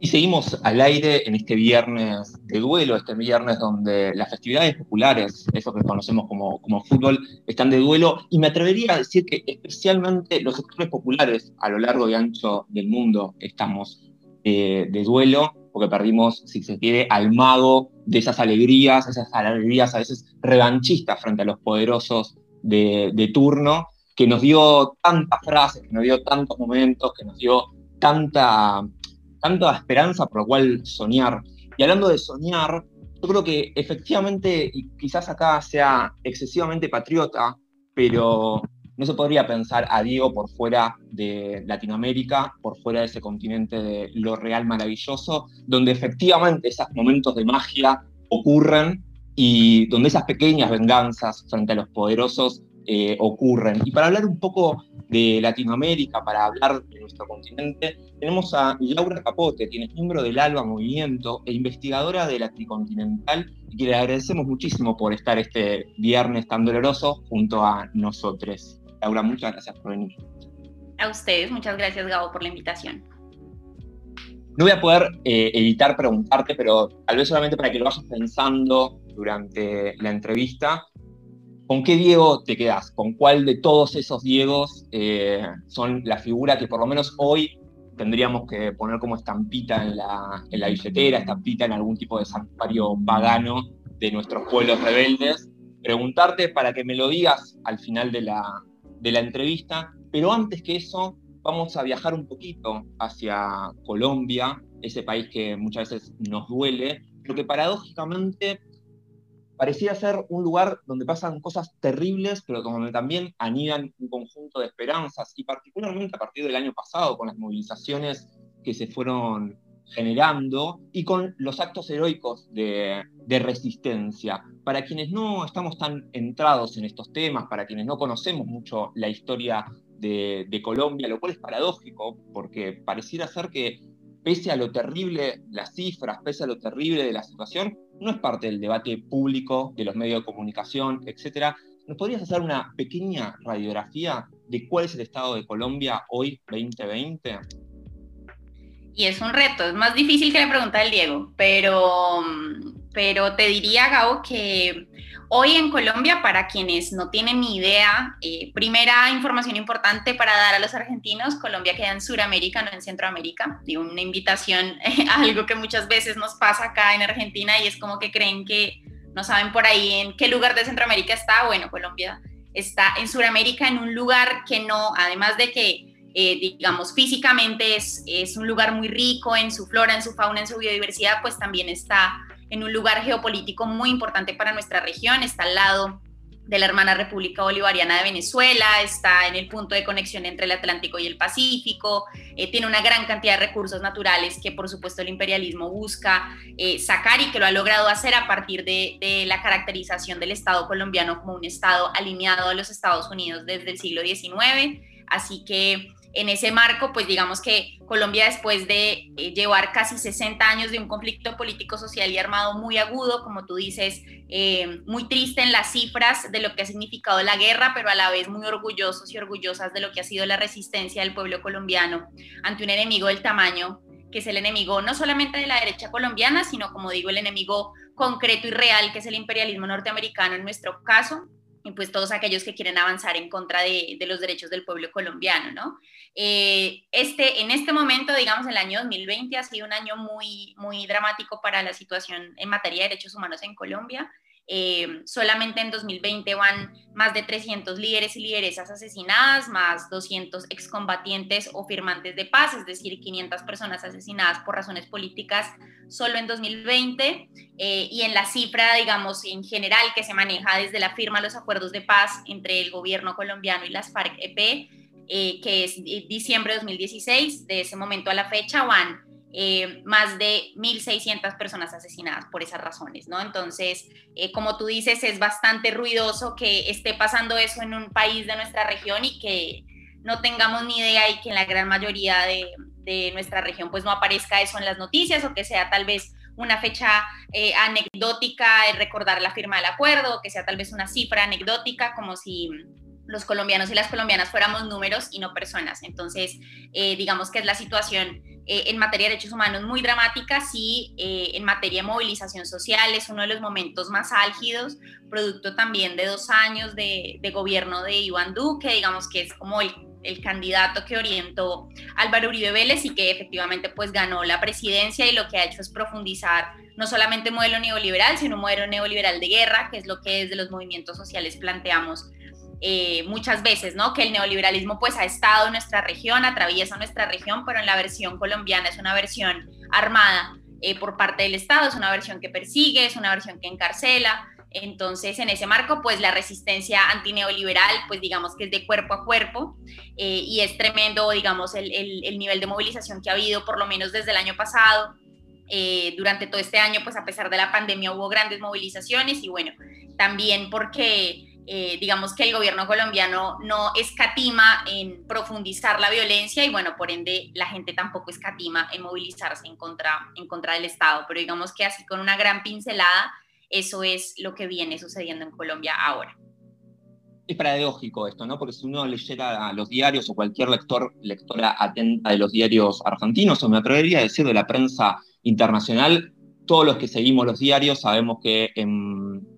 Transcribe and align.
Y 0.00 0.06
seguimos 0.06 0.60
al 0.62 0.80
aire 0.80 1.26
en 1.26 1.34
este 1.34 1.56
viernes 1.56 2.32
de 2.46 2.60
duelo, 2.60 2.94
este 2.94 3.14
viernes 3.14 3.58
donde 3.58 4.14
las 4.14 4.30
festividades 4.30 4.76
populares, 4.76 5.46
eso 5.52 5.74
que 5.74 5.82
conocemos 5.82 6.28
como, 6.28 6.62
como 6.62 6.84
fútbol, 6.84 7.18
están 7.48 7.70
de 7.70 7.78
duelo. 7.78 8.18
Y 8.30 8.38
me 8.38 8.46
atrevería 8.46 8.94
a 8.94 8.98
decir 8.98 9.24
que 9.26 9.42
especialmente 9.44 10.40
los 10.40 10.54
sectores 10.54 10.88
populares 10.88 11.52
a 11.58 11.68
lo 11.68 11.80
largo 11.80 12.08
y 12.08 12.14
ancho 12.14 12.66
del 12.68 12.88
mundo 12.88 13.34
estamos 13.40 14.08
eh, 14.44 14.86
de 14.88 15.02
duelo, 15.02 15.52
porque 15.72 15.88
perdimos, 15.88 16.44
si 16.46 16.62
se 16.62 16.78
quiere, 16.78 17.08
al 17.10 17.32
mago 17.32 17.90
de 18.06 18.20
esas 18.20 18.38
alegrías, 18.38 19.08
esas 19.08 19.28
alegrías 19.32 19.96
a 19.96 19.98
veces 19.98 20.26
revanchistas 20.40 21.20
frente 21.20 21.42
a 21.42 21.44
los 21.44 21.58
poderosos 21.58 22.36
de, 22.62 23.10
de 23.14 23.28
turno, 23.28 23.88
que 24.14 24.28
nos 24.28 24.42
dio 24.42 24.96
tantas 25.02 25.40
frases, 25.44 25.82
que 25.82 25.92
nos 25.92 26.04
dio 26.04 26.22
tantos 26.22 26.56
momentos, 26.56 27.12
que 27.18 27.24
nos 27.24 27.36
dio 27.36 27.64
tanta 27.98 28.86
tanta 29.40 29.76
esperanza 29.76 30.26
por 30.26 30.42
lo 30.42 30.46
cual 30.46 30.80
soñar. 30.84 31.42
Y 31.76 31.82
hablando 31.82 32.08
de 32.08 32.18
soñar, 32.18 32.84
yo 33.20 33.28
creo 33.28 33.44
que 33.44 33.72
efectivamente, 33.74 34.70
quizás 34.98 35.28
acá 35.28 35.60
sea 35.60 36.12
excesivamente 36.22 36.88
patriota, 36.88 37.56
pero 37.94 38.62
no 38.96 39.06
se 39.06 39.14
podría 39.14 39.46
pensar 39.46 39.86
a 39.90 40.02
Diego 40.02 40.32
por 40.34 40.50
fuera 40.50 40.96
de 41.12 41.62
Latinoamérica, 41.66 42.54
por 42.60 42.76
fuera 42.78 43.00
de 43.00 43.06
ese 43.06 43.20
continente 43.20 43.80
de 43.82 44.10
lo 44.14 44.36
real 44.36 44.66
maravilloso, 44.66 45.46
donde 45.66 45.92
efectivamente 45.92 46.68
esos 46.68 46.88
momentos 46.94 47.34
de 47.36 47.44
magia 47.44 48.02
ocurren 48.28 49.04
y 49.36 49.86
donde 49.86 50.08
esas 50.08 50.24
pequeñas 50.24 50.70
venganzas 50.70 51.46
frente 51.48 51.72
a 51.72 51.76
los 51.76 51.88
poderosos 51.90 52.62
eh, 52.90 53.18
ocurren. 53.20 53.82
Y 53.84 53.90
para 53.90 54.06
hablar 54.06 54.24
un 54.24 54.38
poco 54.38 54.82
de 55.10 55.40
Latinoamérica, 55.42 56.24
para 56.24 56.46
hablar 56.46 56.82
de 56.84 57.00
nuestro 57.00 57.26
continente, 57.26 57.98
tenemos 58.18 58.54
a 58.54 58.78
Laura 58.80 59.22
Capote, 59.22 59.68
quien 59.68 59.82
es 59.82 59.92
miembro 59.92 60.22
del 60.22 60.38
ALBA 60.38 60.64
Movimiento 60.64 61.42
e 61.44 61.52
investigadora 61.52 62.26
de 62.26 62.38
la 62.38 62.48
Tricontinental, 62.48 63.52
y 63.68 63.76
que 63.76 63.84
le 63.84 63.94
agradecemos 63.94 64.46
muchísimo 64.46 64.96
por 64.96 65.12
estar 65.12 65.38
este 65.38 65.92
viernes 65.98 66.48
tan 66.48 66.64
doloroso 66.64 67.22
junto 67.28 67.62
a 67.62 67.90
nosotros. 67.92 68.80
Laura, 69.02 69.22
muchas 69.22 69.52
gracias 69.52 69.78
por 69.80 69.90
venir. 69.90 70.16
A 70.96 71.10
ustedes, 71.10 71.50
muchas 71.50 71.76
gracias 71.76 72.06
Gabo 72.06 72.32
por 72.32 72.42
la 72.42 72.48
invitación. 72.48 73.04
No 74.56 74.64
voy 74.64 74.72
a 74.72 74.80
poder 74.80 75.10
eh, 75.24 75.50
evitar 75.52 75.94
preguntarte, 75.94 76.54
pero 76.54 76.88
tal 77.06 77.18
vez 77.18 77.28
solamente 77.28 77.58
para 77.58 77.70
que 77.70 77.78
lo 77.78 77.84
vayas 77.84 78.02
pensando 78.08 78.98
durante 79.14 79.94
la 79.98 80.10
entrevista, 80.10 80.86
¿Con 81.68 81.84
qué 81.84 81.96
Diego 81.96 82.42
te 82.44 82.56
quedas? 82.56 82.90
¿Con 82.92 83.12
cuál 83.12 83.44
de 83.44 83.58
todos 83.58 83.94
esos 83.94 84.22
Diegos 84.22 84.86
eh, 84.90 85.46
son 85.66 86.00
la 86.06 86.16
figura 86.16 86.58
que 86.58 86.66
por 86.66 86.80
lo 86.80 86.86
menos 86.86 87.14
hoy 87.18 87.60
tendríamos 87.98 88.48
que 88.48 88.72
poner 88.72 88.98
como 88.98 89.16
estampita 89.16 89.84
en 89.84 89.98
la, 89.98 90.42
en 90.50 90.60
la 90.60 90.68
billetera, 90.68 91.18
estampita 91.18 91.66
en 91.66 91.72
algún 91.72 91.98
tipo 91.98 92.18
de 92.18 92.24
santuario 92.24 92.96
pagano 93.04 93.68
de 93.98 94.10
nuestros 94.10 94.50
pueblos 94.50 94.82
rebeldes? 94.82 95.50
Preguntarte 95.82 96.48
para 96.48 96.72
que 96.72 96.84
me 96.84 96.94
lo 96.94 97.06
digas 97.06 97.58
al 97.64 97.78
final 97.78 98.12
de 98.12 98.22
la, 98.22 98.62
de 99.00 99.12
la 99.12 99.20
entrevista, 99.20 99.92
pero 100.10 100.32
antes 100.32 100.62
que 100.62 100.76
eso, 100.76 101.18
vamos 101.42 101.76
a 101.76 101.82
viajar 101.82 102.14
un 102.14 102.26
poquito 102.26 102.86
hacia 102.98 103.46
Colombia, 103.84 104.58
ese 104.80 105.02
país 105.02 105.28
que 105.30 105.54
muchas 105.58 105.90
veces 105.90 106.14
nos 106.30 106.48
duele, 106.48 107.02
pero 107.22 107.34
que 107.34 107.44
paradójicamente 107.44 108.58
parecía 109.58 109.94
ser 109.94 110.24
un 110.28 110.44
lugar 110.44 110.78
donde 110.86 111.04
pasan 111.04 111.40
cosas 111.40 111.74
terribles, 111.80 112.42
pero 112.46 112.62
donde 112.62 112.92
también 112.92 113.34
anidan 113.38 113.92
un 113.98 114.08
conjunto 114.08 114.60
de 114.60 114.66
esperanzas, 114.66 115.32
y 115.36 115.44
particularmente 115.44 116.16
a 116.16 116.18
partir 116.20 116.44
del 116.44 116.56
año 116.56 116.72
pasado, 116.72 117.18
con 117.18 117.26
las 117.26 117.36
movilizaciones 117.36 118.28
que 118.62 118.72
se 118.72 118.86
fueron 118.86 119.58
generando 119.84 120.80
y 120.92 121.02
con 121.02 121.34
los 121.38 121.60
actos 121.60 121.90
heroicos 121.90 122.48
de, 122.52 123.02
resistencia. 123.26 124.44
Para 124.64 124.84
quienes 124.84 125.10
no 125.10 125.44
estamos 125.44 125.76
tan 125.76 126.08
entrados 126.12 126.76
en 126.76 126.84
estos 126.84 127.12
temas, 127.12 127.46
para 127.48 127.66
quienes 127.66 127.86
no 127.86 127.98
conocemos 127.98 128.46
mucho 128.46 128.92
la 128.94 129.08
historia 129.08 129.64
de, 129.98 130.46
de 130.48 130.62
Colombia, 130.62 131.08
lo 131.08 131.18
cual 131.18 131.32
es 131.32 131.38
paradójico, 131.38 132.16
porque 132.32 132.72
pareciera 132.72 133.26
ser 133.26 133.48
que 133.48 133.80
pese 134.22 134.50
a 134.50 134.56
lo 134.56 134.70
terrible, 134.70 135.42
las 135.50 135.74
cifras, 135.74 136.18
pese 136.24 136.44
a 136.44 136.46
lo 136.46 136.58
terrible 136.58 137.04
de 137.04 137.12
la 137.12 137.22
situación, 137.22 137.78
no 138.00 138.10
es 138.10 138.18
parte 138.18 138.46
del 138.46 138.60
debate 138.60 138.98
público 138.98 139.72
de 139.76 139.84
los 139.84 139.96
medios 139.96 140.20
de 140.20 140.24
comunicación, 140.24 141.00
etc. 141.06 141.54
¿Nos 141.86 141.96
podrías 141.96 142.22
hacer 142.22 142.40
una 142.40 142.72
pequeña 142.76 143.36
radiografía 143.40 144.28
de 144.48 144.68
cuál 144.68 144.84
es 144.84 144.94
el 144.94 145.00
estado 145.00 145.34
de 145.34 145.46
Colombia 145.46 146.04
hoy 146.10 146.40
2020? 146.50 147.38
Y 148.94 149.04
es 149.04 149.20
un 149.20 149.32
reto, 149.32 149.64
es 149.64 149.74
más 149.74 149.94
difícil 149.94 150.32
que 150.32 150.40
la 150.40 150.48
pregunta 150.48 150.80
del 150.80 150.90
Diego, 150.90 151.32
pero, 151.36 152.24
pero 152.92 153.36
te 153.36 153.46
diría, 153.46 153.88
Gabo, 153.88 154.22
que 154.22 154.88
Hoy 155.30 155.56
en 155.56 155.70
Colombia, 155.70 156.22
para 156.22 156.46
quienes 156.46 156.90
no 156.92 157.10
tienen 157.10 157.40
ni 157.40 157.56
idea, 157.56 158.16
eh, 158.22 158.50
primera 158.54 159.10
información 159.10 159.56
importante 159.56 160.14
para 160.14 160.34
dar 160.34 160.54
a 160.54 160.58
los 160.58 160.72
argentinos, 160.72 161.34
Colombia 161.34 161.76
queda 161.76 161.92
en 161.92 162.00
Sudamérica, 162.00 162.62
no 162.62 162.72
en 162.72 162.80
Centroamérica. 162.80 163.60
Digo, 163.64 163.82
una 163.82 164.00
invitación 164.00 164.78
a 165.10 165.20
algo 165.20 165.44
que 165.44 165.54
muchas 165.54 165.86
veces 165.86 166.16
nos 166.16 166.36
pasa 166.36 166.64
acá 166.64 166.94
en 166.94 167.02
Argentina 167.02 167.60
y 167.62 167.66
es 167.66 167.76
como 167.76 167.98
que 167.98 168.10
creen 168.10 168.46
que 168.46 168.80
no 169.14 169.22
saben 169.22 169.52
por 169.52 169.66
ahí 169.66 170.00
en 170.00 170.16
qué 170.16 170.28
lugar 170.28 170.54
de 170.54 170.64
Centroamérica 170.64 171.12
está. 171.12 171.44
Bueno, 171.44 171.70
Colombia 171.70 172.22
está 172.54 172.94
en 172.98 173.06
Sudamérica, 173.06 173.68
en 173.68 173.78
un 173.78 173.94
lugar 173.94 174.44
que 174.46 174.60
no, 174.60 174.94
además 174.96 175.36
de 175.36 175.52
que 175.52 175.84
eh, 176.14 176.38
digamos, 176.40 176.94
físicamente 176.94 177.76
es, 177.76 178.02
es, 178.06 178.38
un 178.38 178.48
lugar 178.48 178.72
muy 178.72 178.88
rico 178.88 179.36
en 179.36 179.52
su 179.52 179.66
flora, 179.66 179.94
en 179.94 180.02
su 180.02 180.14
fauna, 180.14 180.40
en 180.40 180.46
su 180.46 180.56
biodiversidad, 180.56 181.20
pues 181.20 181.38
también 181.38 181.68
está 181.68 182.26
en 182.50 182.62
un 182.62 182.72
lugar 182.72 183.02
geopolítico 183.02 183.66
muy 183.66 183.90
importante 183.90 184.34
para 184.34 184.52
nuestra 184.52 184.80
región, 184.80 185.22
está 185.22 185.44
al 185.44 185.54
lado 185.54 186.00
de 186.48 186.58
la 186.58 186.64
hermana 186.64 186.94
República 186.94 187.42
Bolivariana 187.42 187.98
de 187.98 188.04
Venezuela, 188.04 188.80
está 188.82 189.28
en 189.28 189.36
el 189.36 189.48
punto 189.48 189.74
de 189.74 189.84
conexión 189.84 190.24
entre 190.24 190.46
el 190.46 190.52
Atlántico 190.52 190.98
y 190.98 191.06
el 191.06 191.18
Pacífico, 191.18 192.06
eh, 192.36 192.50
tiene 192.50 192.66
una 192.66 192.80
gran 192.80 193.04
cantidad 193.04 193.38
de 193.38 193.46
recursos 193.46 193.82
naturales 193.82 194.38
que 194.42 194.52
por 194.52 194.66
supuesto 194.66 195.02
el 195.02 195.10
imperialismo 195.10 195.68
busca 195.68 196.34
eh, 196.56 196.78
sacar 196.78 197.20
y 197.20 197.30
que 197.30 197.38
lo 197.38 197.44
ha 197.44 197.50
logrado 197.50 197.86
hacer 197.88 198.14
a 198.14 198.26
partir 198.26 198.64
de, 198.64 198.96
de, 198.98 199.26
la 199.26 199.42
caracterización 199.42 200.20
del 200.20 200.30
Estado 200.30 200.66
colombiano 200.66 201.20
como 201.20 201.34
un 201.34 201.44
Estado 201.44 201.90
alineado 201.94 202.48
a 202.48 202.54
los 202.54 202.70
Estados 202.70 203.10
Unidos 203.10 203.44
desde 203.44 203.70
el 203.70 203.78
siglo 203.78 204.00
XIX. 204.00 204.80
Así 205.06 205.44
que 205.44 205.92
en 206.20 206.28
ese 206.28 206.50
marco, 206.50 206.92
pues 206.92 207.06
digamos 207.06 207.40
que 207.40 207.78
Colombia 207.86 208.24
después 208.24 208.66
de 208.66 209.12
eh, 209.16 209.32
llevar 209.34 209.72
casi 209.72 209.96
60 209.96 210.48
años 210.48 210.72
de 210.72 210.80
un 210.80 210.88
conflicto 210.88 211.36
político, 211.36 211.78
social 211.78 212.10
y 212.10 212.18
armado 212.18 212.58
muy 212.58 212.76
agudo, 212.76 213.22
como 213.22 213.46
tú 213.46 213.54
dices, 213.54 214.02
eh, 214.28 214.80
muy 214.86 215.08
triste 215.08 215.42
en 215.42 215.52
las 215.52 215.70
cifras 215.70 216.32
de 216.32 216.40
lo 216.40 216.56
que 216.56 216.62
ha 216.62 216.66
significado 216.66 217.22
la 217.22 217.36
guerra, 217.36 217.70
pero 217.72 217.88
a 217.88 217.94
la 217.94 218.10
vez 218.10 218.28
muy 218.28 218.44
orgullosos 218.44 219.14
y 219.14 219.18
orgullosas 219.18 219.72
de 219.72 219.80
lo 219.80 219.92
que 219.92 220.00
ha 220.00 220.04
sido 220.04 220.26
la 220.26 220.36
resistencia 220.36 221.02
del 221.02 221.14
pueblo 221.14 221.40
colombiano 221.40 222.08
ante 222.42 222.64
un 222.64 222.70
enemigo 222.70 223.06
del 223.06 223.22
tamaño 223.22 223.80
que 224.10 224.20
es 224.20 224.26
el 224.26 224.38
enemigo 224.38 224.80
no 224.80 224.94
solamente 224.94 225.38
de 225.38 225.46
la 225.46 225.60
derecha 225.60 225.90
colombiana, 225.90 226.42
sino 226.42 226.72
como 226.72 226.90
digo, 226.90 227.10
el 227.10 227.18
enemigo 227.18 227.74
concreto 227.94 228.46
y 228.48 228.50
real, 228.50 228.90
que 228.90 229.00
es 229.00 229.06
el 229.06 229.14
imperialismo 229.14 229.66
norteamericano 229.66 230.34
en 230.34 230.44
nuestro 230.44 230.82
caso, 230.82 231.28
pues 231.74 231.92
todos 231.92 232.12
aquellos 232.12 232.44
que 232.44 232.54
quieren 232.54 232.78
avanzar 232.78 233.16
en 233.16 233.28
contra 233.28 233.62
de, 233.62 233.98
los 234.06 234.20
derechos 234.20 234.50
del 234.50 234.64
pueblo 234.64 234.90
colombiano, 234.90 235.52
¿no? 235.52 235.78
Eh, 236.14 236.84
este, 236.92 237.40
en 237.42 237.50
este 237.50 237.72
momento, 237.72 238.14
digamos, 238.14 238.46
el 238.46 238.56
año 238.56 238.80
2020 238.80 239.36
ha 239.36 239.42
sido 239.42 239.66
un 239.66 239.72
año 239.72 239.96
muy, 239.96 240.54
muy 240.56 240.86
dramático 240.86 241.40
para 241.42 241.62
la 241.62 241.72
situación 241.72 242.34
en 242.36 242.48
materia 242.48 242.82
de 242.82 242.90
derechos 242.90 243.14
humanos 243.14 243.42
en 243.42 243.54
Colombia. 243.54 244.10
Eh, 244.50 245.02
solamente 245.04 245.60
en 245.60 245.70
2020 245.70 246.34
van 246.34 246.72
más 246.94 247.12
de 247.12 247.22
300 247.22 247.78
líderes 247.78 248.16
y 248.16 248.20
lideresas 248.20 248.70
asesinadas, 248.70 249.48
más 249.50 249.90
200 249.90 250.46
excombatientes 250.48 251.50
o 251.52 251.66
firmantes 251.66 252.16
de 252.16 252.24
paz, 252.24 252.54
es 252.54 252.64
decir, 252.64 252.98
500 252.98 253.42
personas 253.42 253.84
asesinadas 253.84 254.38
por 254.40 254.54
razones 254.54 254.86
políticas 254.86 255.52
solo 255.88 256.16
en 256.16 256.26
2020. 256.26 257.28
Eh, 257.58 257.88
y 257.90 258.02
en 258.02 258.14
la 258.14 258.24
cifra, 258.24 258.74
digamos, 258.76 259.22
en 259.26 259.44
general 259.44 259.84
que 259.94 260.02
se 260.02 260.14
maneja 260.14 260.56
desde 260.56 260.80
la 260.80 260.94
firma 260.94 261.18
de 261.18 261.26
los 261.26 261.36
acuerdos 261.36 261.70
de 261.70 261.82
paz 261.82 262.22
entre 262.26 262.62
el 262.62 262.70
gobierno 262.70 263.16
colombiano 263.16 263.66
y 263.66 263.68
las 263.68 263.92
FARC-EP, 263.92 264.70
eh, 265.08 265.40
que 265.42 265.64
es 265.64 265.76
diciembre 266.08 266.54
de 266.54 266.60
2016, 266.60 267.46
de 267.46 267.60
ese 267.60 267.76
momento 267.76 268.10
a 268.10 268.14
la 268.14 268.30
fecha 268.30 268.64
van 268.64 269.07
eh, 269.32 269.82
más 269.84 270.18
de 270.18 270.52
1.600 270.56 271.36
personas 271.36 271.74
asesinadas 271.74 272.24
por 272.32 272.42
esas 272.42 272.60
razones, 272.60 273.08
¿no? 273.08 273.20
Entonces, 273.20 273.86
eh, 274.16 274.32
como 274.32 274.56
tú 274.56 274.66
dices, 274.66 275.04
es 275.04 275.18
bastante 275.18 275.70
ruidoso 275.70 276.34
que 276.34 276.70
esté 276.70 276.94
pasando 276.94 277.36
eso 277.36 277.60
en 277.60 277.74
un 277.74 277.90
país 277.90 278.26
de 278.26 278.36
nuestra 278.36 278.64
región 278.64 279.04
y 279.04 279.18
que 279.20 279.64
no 280.02 280.22
tengamos 280.22 280.64
ni 280.64 280.78
idea 280.78 281.10
y 281.10 281.20
que 281.20 281.28
en 281.28 281.34
la 281.34 281.44
gran 281.44 281.68
mayoría 281.68 282.22
de, 282.22 282.50
nuestra 283.12 283.42
región 283.42 283.70
pues 283.70 283.84
no 283.84 283.90
aparezca 283.90 284.40
eso 284.40 284.56
en 284.56 284.64
las 284.64 284.78
noticias 284.78 285.22
o 285.22 285.34
que 285.34 285.44
sea 285.44 285.68
tal 285.68 285.84
vez 285.84 286.14
una 286.36 286.58
fecha 286.58 287.06
anecdótica 287.66 288.62
de 288.66 288.78
recordar 288.78 289.20
la 289.20 289.32
firma 289.32 289.56
del 289.56 289.66
acuerdo, 289.66 290.16
o 290.16 290.22
que 290.22 290.30
sea 290.30 290.46
tal 290.46 290.56
vez 290.56 290.72
una 290.72 290.86
cifra 290.86 291.24
anecdótica 291.24 291.92
como 291.94 292.16
si 292.16 292.48
los 293.08 293.24
colombianos 293.24 293.70
y 293.70 293.74
las 293.74 293.88
colombianas 293.88 294.28
fuéramos 294.28 294.66
números 294.68 295.08
y 295.10 295.18
no 295.18 295.32
personas. 295.32 295.82
Entonces, 295.82 296.38
eh, 296.72 296.94
digamos 296.96 297.30
que 297.30 297.38
es 297.40 297.46
la 297.46 297.54
situación 297.54 298.22
eh, 298.46 298.64
en 298.66 298.76
materia 298.76 299.08
de 299.08 299.14
derechos 299.14 299.32
humanos 299.32 299.62
muy 299.62 299.80
dramática, 299.80 300.42
sí, 300.42 300.94
eh, 300.98 301.30
en 301.34 301.42
materia 301.42 301.80
de 301.82 301.88
movilización 301.88 302.46
social 302.46 302.94
es 302.94 303.08
uno 303.08 303.22
de 303.22 303.28
los 303.28 303.40
momentos 303.40 303.88
más 303.88 304.12
álgidos, 304.12 304.76
producto 305.10 305.54
también 305.56 305.96
de 305.96 306.04
dos 306.04 306.28
años 306.28 306.76
de, 306.76 307.18
gobierno 307.32 307.82
de 307.82 307.96
Iván 307.96 308.34
Duque, 308.34 308.74
digamos 308.74 309.08
que 309.08 309.22
es 309.22 309.32
como 309.34 309.60
el 309.60 310.20
candidato 310.22 310.84
que 310.84 310.96
orientó 310.96 311.68
Álvaro 311.96 312.28
Uribe 312.28 312.52
Vélez 312.52 312.84
y 312.84 312.94
que 312.94 313.10
efectivamente 313.10 313.70
pues 313.70 313.90
ganó 313.90 314.22
la 314.24 314.40
presidencia 314.40 315.06
y 315.06 315.12
lo 315.12 315.28
que 315.28 315.38
ha 315.38 315.44
hecho 315.44 315.60
es 315.60 315.70
profundizar 315.70 316.52
no 316.76 316.86
solamente 316.86 317.30
modelo 317.30 317.58
neoliberal, 317.58 318.18
sino 318.18 318.36
un 318.36 318.42
modelo 318.42 318.66
neoliberal 318.66 319.18
de 319.18 319.28
guerra, 319.28 319.68
que 319.70 319.78
es 319.78 319.86
lo 319.86 320.00
que 320.00 320.24
desde 320.24 320.36
los 320.36 320.50
movimientos 320.50 320.96
sociales 320.96 321.36
planteamos 321.36 322.10
eh, 322.60 323.04
muchas 323.04 323.42
veces, 323.42 323.74
¿no? 323.74 323.94
Que 323.94 324.02
el 324.02 324.12
neoliberalismo 324.12 324.78
pues 324.78 324.96
ha 324.96 325.04
estado 325.04 325.46
en 325.46 325.52
nuestra 325.52 325.80
región, 325.80 326.24
atraviesa 326.24 326.76
nuestra 326.76 327.06
región, 327.06 327.44
pero 327.46 327.60
en 327.60 327.66
la 327.66 327.76
versión 327.76 328.18
colombiana 328.18 328.68
es 328.68 328.78
una 328.78 328.94
versión 328.94 329.50
armada 329.70 330.36
eh, 330.60 330.78
por 330.78 330.96
parte 330.96 331.22
del 331.22 331.34
Estado, 331.34 331.68
es 331.68 331.74
una 331.74 331.90
versión 331.90 332.20
que 332.20 332.28
persigue, 332.28 332.86
es 332.86 332.96
una 332.96 333.10
versión 333.10 333.38
que 333.40 333.48
encarcela, 333.48 334.28
entonces, 334.50 335.18
en 335.18 335.28
ese 335.28 335.46
marco, 335.46 335.82
pues 335.82 336.00
la 336.00 336.10
resistencia 336.10 336.88
antineoliberal, 336.90 337.76
pues 337.86 338.00
digamos 338.00 338.34
que 338.34 338.44
es 338.44 338.50
de 338.50 338.66
cuerpo 338.66 338.94
a 338.94 339.04
cuerpo 339.04 339.56
eh, 339.96 340.22
y 340.24 340.40
es 340.40 340.56
tremendo, 340.56 341.10
digamos, 341.10 341.54
el, 341.54 342.18
nivel 342.18 342.40
de 342.40 342.46
movilización 342.46 343.02
que 343.02 343.10
ha 343.10 343.12
habido, 343.12 343.44
por 343.44 343.58
lo 343.58 343.66
menos 343.66 343.92
desde 343.92 344.12
el 344.12 344.16
año 344.16 344.36
pasado. 344.36 344.94
Eh, 345.50 345.94
durante 345.96 346.26
todo 346.26 346.40
este 346.40 346.58
año, 346.58 346.80
pues 346.84 346.96
a 346.96 347.04
pesar 347.04 347.30
de 347.30 347.36
la 347.38 347.50
pandemia 347.50 347.92
hubo 347.92 348.08
grandes 348.08 348.38
movilizaciones 348.38 349.22
y 349.22 349.28
bueno, 349.28 349.52
también 349.96 350.50
porque 350.50 351.26
eh, 351.50 351.78
digamos 351.80 352.14
que 352.14 352.24
el 352.24 352.34
gobierno 352.34 352.66
colombiano 352.66 353.38
no 353.42 353.72
escatima 353.74 354.64
en 354.70 355.06
profundizar 355.06 355.80
la 355.80 355.88
violencia 355.88 356.44
y 356.44 356.50
bueno, 356.50 356.74
por 356.76 356.90
ende 356.90 357.30
la 357.34 357.46
gente 357.46 357.72
tampoco 357.72 358.10
escatima 358.10 358.68
en 358.72 358.82
movilizarse 358.82 359.46
en 359.46 359.56
contra, 359.56 360.10
en 360.14 360.28
contra 360.28 360.54
del 360.54 360.66
Estado, 360.66 361.06
pero 361.08 361.20
digamos 361.20 361.54
que 361.54 361.64
así 361.64 361.86
con 361.86 362.00
una 362.00 362.16
gran 362.18 362.42
pincelada 362.42 363.12
eso 363.50 363.82
es 363.82 364.14
lo 364.18 364.34
que 364.34 364.46
viene 364.46 364.78
sucediendo 364.78 365.24
en 365.24 365.30
Colombia 365.30 365.72
ahora. 365.74 366.16
Es 367.26 367.36
paradójico 367.36 368.06
esto, 368.06 368.26
¿no? 368.26 368.38
Porque 368.38 368.52
si 368.52 368.66
uno 368.66 368.86
leyera 368.86 369.52
los 369.52 369.68
diarios 369.68 370.08
o 370.08 370.14
cualquier 370.14 370.48
lector, 370.48 370.94
lectora 371.02 371.56
atenta 371.58 372.10
de 372.10 372.18
los 372.18 372.32
diarios 372.32 372.82
argentinos, 372.84 373.42
o 373.42 373.48
me 373.48 373.58
atrevería 373.58 373.98
a 373.98 374.02
decir 374.02 374.26
de 374.26 374.34
la 374.34 374.46
prensa 374.46 374.98
internacional, 375.22 376.12
todos 376.46 376.64
los 376.64 376.76
que 376.76 376.88
seguimos 376.88 377.26
los 377.26 377.38
diarios 377.38 377.80
sabemos 377.80 378.18
que 378.22 378.50
en 378.54 379.37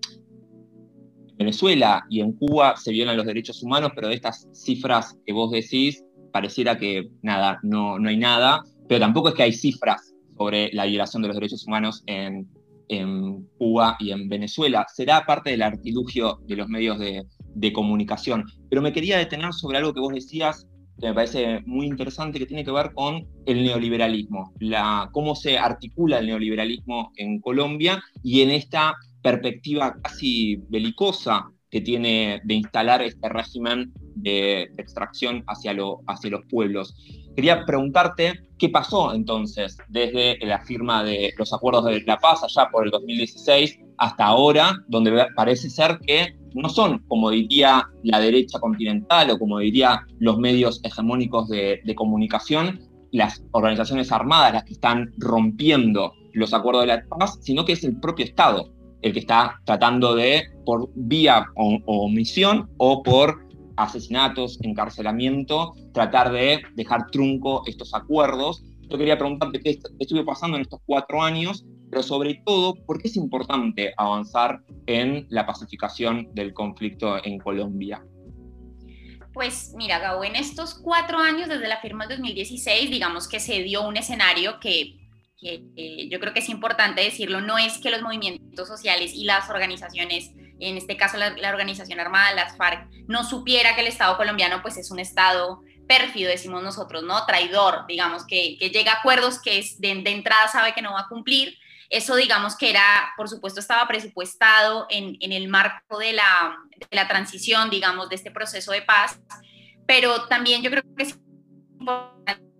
Venezuela 1.43 2.03
y 2.09 2.21
en 2.21 2.33
Cuba 2.33 2.75
se 2.77 2.91
violan 2.91 3.17
los 3.17 3.25
derechos 3.25 3.61
humanos, 3.63 3.91
pero 3.95 4.07
de 4.07 4.15
estas 4.15 4.47
cifras 4.53 5.17
que 5.25 5.33
vos 5.33 5.51
decís, 5.51 6.03
pareciera 6.31 6.77
que 6.77 7.09
nada, 7.21 7.59
no, 7.63 7.99
no 7.99 8.09
hay 8.09 8.17
nada, 8.17 8.63
pero 8.87 9.01
tampoco 9.01 9.29
es 9.29 9.35
que 9.35 9.43
hay 9.43 9.53
cifras 9.53 10.13
sobre 10.37 10.71
la 10.73 10.85
violación 10.85 11.21
de 11.21 11.27
los 11.27 11.35
derechos 11.35 11.65
humanos 11.67 12.03
en 12.07 12.47
en 12.91 13.47
Cuba 13.57 13.95
y 13.99 14.11
en 14.11 14.27
Venezuela. 14.27 14.85
Será 14.93 15.25
parte 15.25 15.49
del 15.49 15.61
artilugio 15.61 16.39
de 16.45 16.57
los 16.57 16.67
medios 16.67 16.99
de, 16.99 17.73
comunicación. 17.73 18.43
Pero 18.69 18.81
me 18.81 18.91
quería 18.91 19.17
detener 19.17 19.53
sobre 19.53 19.77
algo 19.77 19.93
que 19.93 20.01
vos 20.01 20.13
decías, 20.13 20.67
que 20.99 21.07
me 21.07 21.13
parece 21.13 21.61
muy 21.65 21.85
interesante, 21.85 22.37
que 22.37 22.45
tiene 22.45 22.65
que 22.65 22.71
ver 22.71 22.91
con 22.93 23.25
el 23.45 23.63
neoliberalismo, 23.63 24.53
la, 24.59 25.09
cómo 25.13 25.35
se 25.35 25.57
articula 25.57 26.19
el 26.19 26.27
neoliberalismo 26.27 27.11
en 27.15 27.39
Colombia 27.39 28.03
y 28.23 28.41
en 28.41 28.51
esta 28.51 28.95
perspectiva 29.21 29.95
casi 30.01 30.57
belicosa 30.69 31.51
que 31.71 31.81
tiene 31.81 32.41
de 32.43 32.53
instalar 32.55 33.01
este 33.01 33.29
régimen 33.29 33.93
de, 34.15 34.63
extracción 34.77 35.43
hacia, 35.47 35.73
lo, 35.73 36.01
hacia 36.05 36.29
los 36.29 36.45
pueblos. 36.49 36.93
Quería 37.33 37.65
preguntarte 37.65 38.41
qué 38.59 38.67
pasó 38.69 39.13
entonces 39.13 39.77
desde 39.87 40.37
la 40.45 40.59
firma 40.59 41.03
de 41.03 41.31
los 41.37 41.53
acuerdos 41.53 41.85
de 41.85 42.03
la 42.05 42.17
paz 42.17 42.43
allá 42.43 42.69
por 42.69 42.85
el 42.85 42.91
2016 42.91 43.79
hasta 43.97 44.25
ahora, 44.25 44.83
donde 44.87 45.25
parece 45.35 45.69
ser 45.69 45.97
que 46.05 46.35
no 46.53 46.67
son, 46.67 46.99
como 47.07 47.29
diría 47.29 47.87
la 48.03 48.19
derecha 48.19 48.59
continental 48.59 49.31
o 49.31 49.39
como 49.39 49.59
diría 49.59 50.01
los 50.19 50.37
medios 50.37 50.81
hegemónicos 50.83 51.47
de, 51.47 51.79
de 51.85 51.95
comunicación, 51.95 52.81
las 53.11 53.43
organizaciones 53.51 54.11
armadas 54.11 54.53
las 54.53 54.63
que 54.65 54.73
están 54.73 55.13
rompiendo 55.17 56.13
los 56.33 56.53
acuerdos 56.53 56.83
de 56.83 56.87
la 56.87 57.03
paz, 57.17 57.39
sino 57.41 57.63
que 57.63 57.73
es 57.73 57.83
el 57.85 57.97
propio 57.99 58.25
Estado 58.25 58.73
el 59.01 59.13
que 59.13 59.19
está 59.19 59.59
tratando 59.65 60.15
de, 60.15 60.43
por 60.65 60.89
vía 60.95 61.45
o, 61.55 61.79
omisión 61.85 62.69
o 62.77 63.03
por 63.03 63.47
asesinatos, 63.77 64.59
encarcelamiento, 64.61 65.73
tratar 65.93 66.31
de 66.31 66.61
dejar 66.75 67.09
trunco 67.11 67.63
estos 67.65 67.93
acuerdos. 67.93 68.63
Yo 68.89 68.97
quería 68.97 69.17
preguntarte 69.17 69.59
qué 69.59 69.79
estuvo 69.99 70.25
pasando 70.25 70.57
en 70.57 70.61
estos 70.61 70.81
cuatro 70.85 71.21
años, 71.21 71.65
pero 71.89 72.03
sobre 72.03 72.41
todo, 72.45 72.75
¿por 72.85 73.01
qué 73.01 73.07
es 73.07 73.15
importante 73.15 73.93
avanzar 73.97 74.61
en 74.85 75.25
la 75.29 75.45
pacificación 75.45 76.29
del 76.33 76.53
conflicto 76.53 77.23
en 77.23 77.39
Colombia? 77.39 78.03
Pues 79.33 79.73
mira, 79.77 79.99
Gabo, 79.99 80.25
en 80.25 80.35
estos 80.35 80.73
cuatro 80.73 81.17
años, 81.17 81.47
desde 81.47 81.67
la 81.67 81.79
firma 81.79 82.05
del 82.05 82.17
2016, 82.17 82.91
digamos 82.91 83.29
que 83.29 83.39
se 83.39 83.63
dio 83.63 83.87
un 83.87 83.95
escenario 83.95 84.59
que 84.59 85.00
que 85.41 86.07
yo 86.09 86.19
creo 86.19 86.33
que 86.33 86.39
es 86.39 86.49
importante 86.49 87.01
decirlo, 87.01 87.41
no 87.41 87.57
es 87.57 87.79
que 87.79 87.89
los 87.89 88.01
movimientos 88.01 88.67
sociales 88.67 89.11
y 89.13 89.23
las 89.23 89.49
organizaciones, 89.49 90.31
en 90.59 90.77
este 90.77 90.95
caso 90.95 91.17
la, 91.17 91.49
organización 91.49 91.99
armada, 91.99 92.33
las 92.33 92.55
FARC, 92.55 92.87
no 93.07 93.23
supiera 93.23 93.73
que 93.73 93.81
el 93.81 93.87
Estado 93.87 94.15
colombiano 94.17 94.61
pues 94.61 94.77
es 94.77 94.91
un 94.91 94.99
Estado 94.99 95.61
pérfido, 95.87 96.29
decimos 96.29 96.61
nosotros, 96.61 97.03
¿no? 97.03 97.25
Traidor, 97.25 97.85
digamos, 97.87 98.25
que, 98.25 98.55
que 98.59 98.69
llega 98.69 98.93
a 98.93 98.95
acuerdos 98.97 99.41
que 99.41 99.57
es 99.57 99.81
de, 99.81 99.89
entrada 99.89 100.47
sabe 100.47 100.73
que 100.73 100.81
no 100.81 100.93
va 100.93 101.01
a 101.01 101.07
cumplir. 101.07 101.57
Eso, 101.89 102.15
digamos, 102.15 102.55
que 102.55 102.69
era, 102.69 103.11
por 103.17 103.27
supuesto, 103.27 103.59
estaba 103.59 103.85
presupuestado 103.87 104.85
en, 104.89 105.17
en 105.19 105.33
el 105.33 105.49
marco 105.49 105.97
de 105.97 106.13
la, 106.13 106.55
de 106.77 106.87
la 106.95 107.07
transición, 107.07 107.69
digamos, 107.69 108.07
de 108.07 108.15
este 108.15 108.31
proceso 108.31 108.71
de 108.71 108.83
paz, 108.83 109.19
pero 109.85 110.27
también 110.27 110.61
yo 110.61 110.69
creo 110.69 110.83
que 110.95 111.03
es 111.03 111.19
importante 111.79 112.50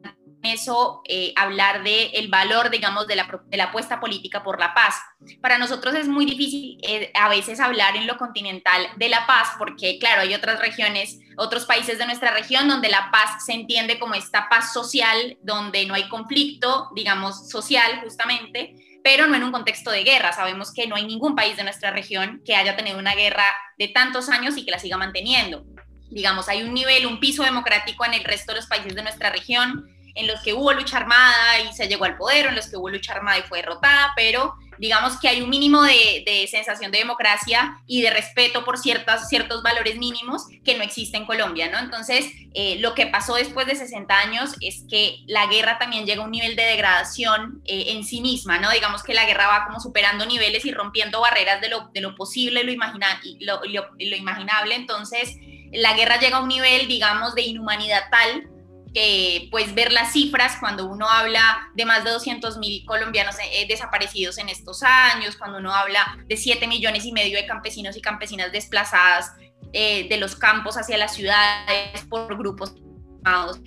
eso 0.43 1.01
eh, 1.07 1.33
hablar 1.35 1.83
del 1.83 2.09
el 2.13 2.27
valor, 2.29 2.69
digamos, 2.69 3.07
de 3.07 3.15
la, 3.15 3.41
de 3.45 3.57
la, 3.57 3.65
apuesta 3.65 3.99
política 3.99 4.43
por 4.43 4.59
la 4.59 4.73
paz. 4.73 4.95
Para 5.41 5.57
nosotros 5.57 5.93
es 5.95 6.07
muy 6.07 6.25
difícil 6.25 6.77
eh, 6.81 7.11
a 7.13 7.29
veces 7.29 7.59
hablar 7.59 7.95
en 7.95 8.07
lo 8.07 8.17
continental 8.17 8.87
de 8.97 9.09
la 9.09 9.27
paz, 9.27 9.49
porque 9.57 9.99
claro, 9.99 10.21
hay 10.21 10.33
otras 10.33 10.59
regiones, 10.59 11.19
otros 11.37 11.65
países 11.65 11.97
de 11.97 12.05
nuestra 12.05 12.31
región 12.31 12.67
donde 12.67 12.89
la 12.89 13.09
paz 13.11 13.45
se 13.45 13.53
entiende 13.53 13.99
como 13.99 14.15
esta 14.15 14.49
paz 14.49 14.73
social, 14.73 15.37
donde 15.43 15.85
no 15.85 15.93
hay 15.93 16.09
conflicto, 16.09 16.89
digamos, 16.95 17.49
social 17.49 17.99
justamente, 18.03 18.75
pero 19.03 19.27
no 19.27 19.35
en 19.35 19.43
un 19.43 19.51
contexto 19.51 19.91
de 19.91 20.03
guerra. 20.03 20.33
Sabemos 20.33 20.73
que 20.73 20.87
no 20.87 20.95
hay 20.95 21.05
ningún 21.05 21.35
país 21.35 21.55
de 21.55 21.63
nuestra 21.63 21.91
región 21.91 22.41
que 22.45 22.55
haya 22.55 22.75
tenido 22.75 22.97
una 22.97 23.13
guerra 23.15 23.45
de 23.77 23.87
tantos 23.87 24.29
años 24.29 24.57
y 24.57 24.65
que 24.65 24.71
la 24.71 24.79
siga 24.79 24.97
manteniendo. 24.97 25.65
Digamos, 26.09 26.49
hay 26.49 26.63
un 26.63 26.73
nivel, 26.73 27.05
un 27.05 27.19
piso 27.19 27.43
democrático 27.43 28.05
en 28.05 28.13
el 28.15 28.23
resto 28.23 28.51
de 28.51 28.57
los 28.57 28.67
países 28.67 28.95
de 28.95 29.01
nuestra 29.01 29.29
región 29.29 29.87
en 30.15 30.27
los 30.27 30.41
que 30.41 30.53
hubo 30.53 30.73
lucha 30.73 30.97
armada 30.97 31.59
y 31.59 31.73
se 31.73 31.87
llegó 31.87 32.05
al 32.05 32.17
poder, 32.17 32.47
en 32.47 32.55
los 32.55 32.67
que 32.67 32.77
hubo 32.77 32.89
lucha 32.89 33.13
armada 33.13 33.39
y 33.39 33.43
fue 33.43 33.59
derrotada, 33.59 34.13
pero 34.15 34.55
digamos 34.81 35.19
que 35.19 35.27
hay 35.27 35.43
un 35.43 35.49
mínimo 35.49 35.83
de, 35.83 36.47
sensación 36.49 36.91
de 36.91 36.97
democracia 36.97 37.77
y 37.85 38.01
de 38.01 38.09
respeto 38.09 38.65
por 38.65 38.79
ciertas, 38.79 39.29
ciertos 39.29 39.61
valores 39.61 39.97
mínimos 39.97 40.47
que 40.65 40.75
no 40.75 40.83
existe 40.83 41.17
en 41.17 41.27
Colombia, 41.27 41.69
¿no? 41.69 41.77
Entonces, 41.77 42.25
eh, 42.55 42.77
lo 42.79 42.95
que 42.95 43.05
pasó 43.05 43.35
después 43.35 43.67
de 43.67 43.75
60 43.75 44.17
años 44.17 44.55
es 44.59 44.83
que 44.89 45.19
la 45.27 45.45
guerra 45.45 45.77
también 45.77 46.07
llega 46.07 46.23
a 46.23 46.25
un 46.25 46.31
nivel 46.31 46.55
de 46.55 46.63
degradación 46.63 47.61
eh, 47.65 47.85
en 47.89 48.03
sí 48.03 48.21
misma, 48.21 48.57
¿no? 48.57 48.71
Digamos 48.71 49.03
que 49.03 49.13
la 49.13 49.25
guerra 49.25 49.47
va 49.47 49.65
como 49.67 49.79
superando 49.79 50.25
niveles 50.25 50.65
y 50.65 50.71
rompiendo 50.71 51.21
barreras 51.21 51.61
de 51.61 51.69
lo, 51.69 52.15
posible 52.15 52.63
lo, 52.63 52.71
imagina, 52.71 53.21
lo 53.39 54.15
imaginable, 54.15 54.73
entonces 54.73 55.37
la 55.71 55.93
guerra 55.93 56.19
llega 56.19 56.37
a 56.37 56.41
un 56.41 56.49
nivel, 56.49 56.87
digamos, 56.87 57.35
de 57.35 57.43
inhumanidad 57.43 58.03
tal 58.09 58.50
que 58.93 59.47
pues 59.51 59.73
ver 59.73 59.91
las 59.91 60.11
cifras 60.11 60.57
cuando 60.59 60.87
uno 60.87 61.09
habla 61.09 61.69
de 61.75 61.85
más 61.85 62.03
de 62.03 62.11
200 62.11 62.57
mil 62.57 62.85
colombianos 62.85 63.35
eh, 63.39 63.65
desaparecidos 63.67 64.37
en 64.37 64.49
estos 64.49 64.83
años, 64.83 65.37
cuando 65.37 65.59
uno 65.59 65.73
habla 65.73 66.17
de 66.27 66.37
7 66.37 66.67
millones 66.67 67.05
y 67.05 67.11
medio 67.11 67.37
de 67.37 67.45
campesinos 67.45 67.95
y 67.95 68.01
campesinas 68.01 68.51
desplazadas 68.51 69.31
eh, 69.73 70.07
de 70.09 70.17
los 70.17 70.35
campos 70.35 70.77
hacia 70.77 70.97
las 70.97 71.15
ciudades 71.15 72.05
por 72.09 72.37
grupos 72.37 72.75
armados 73.23 73.59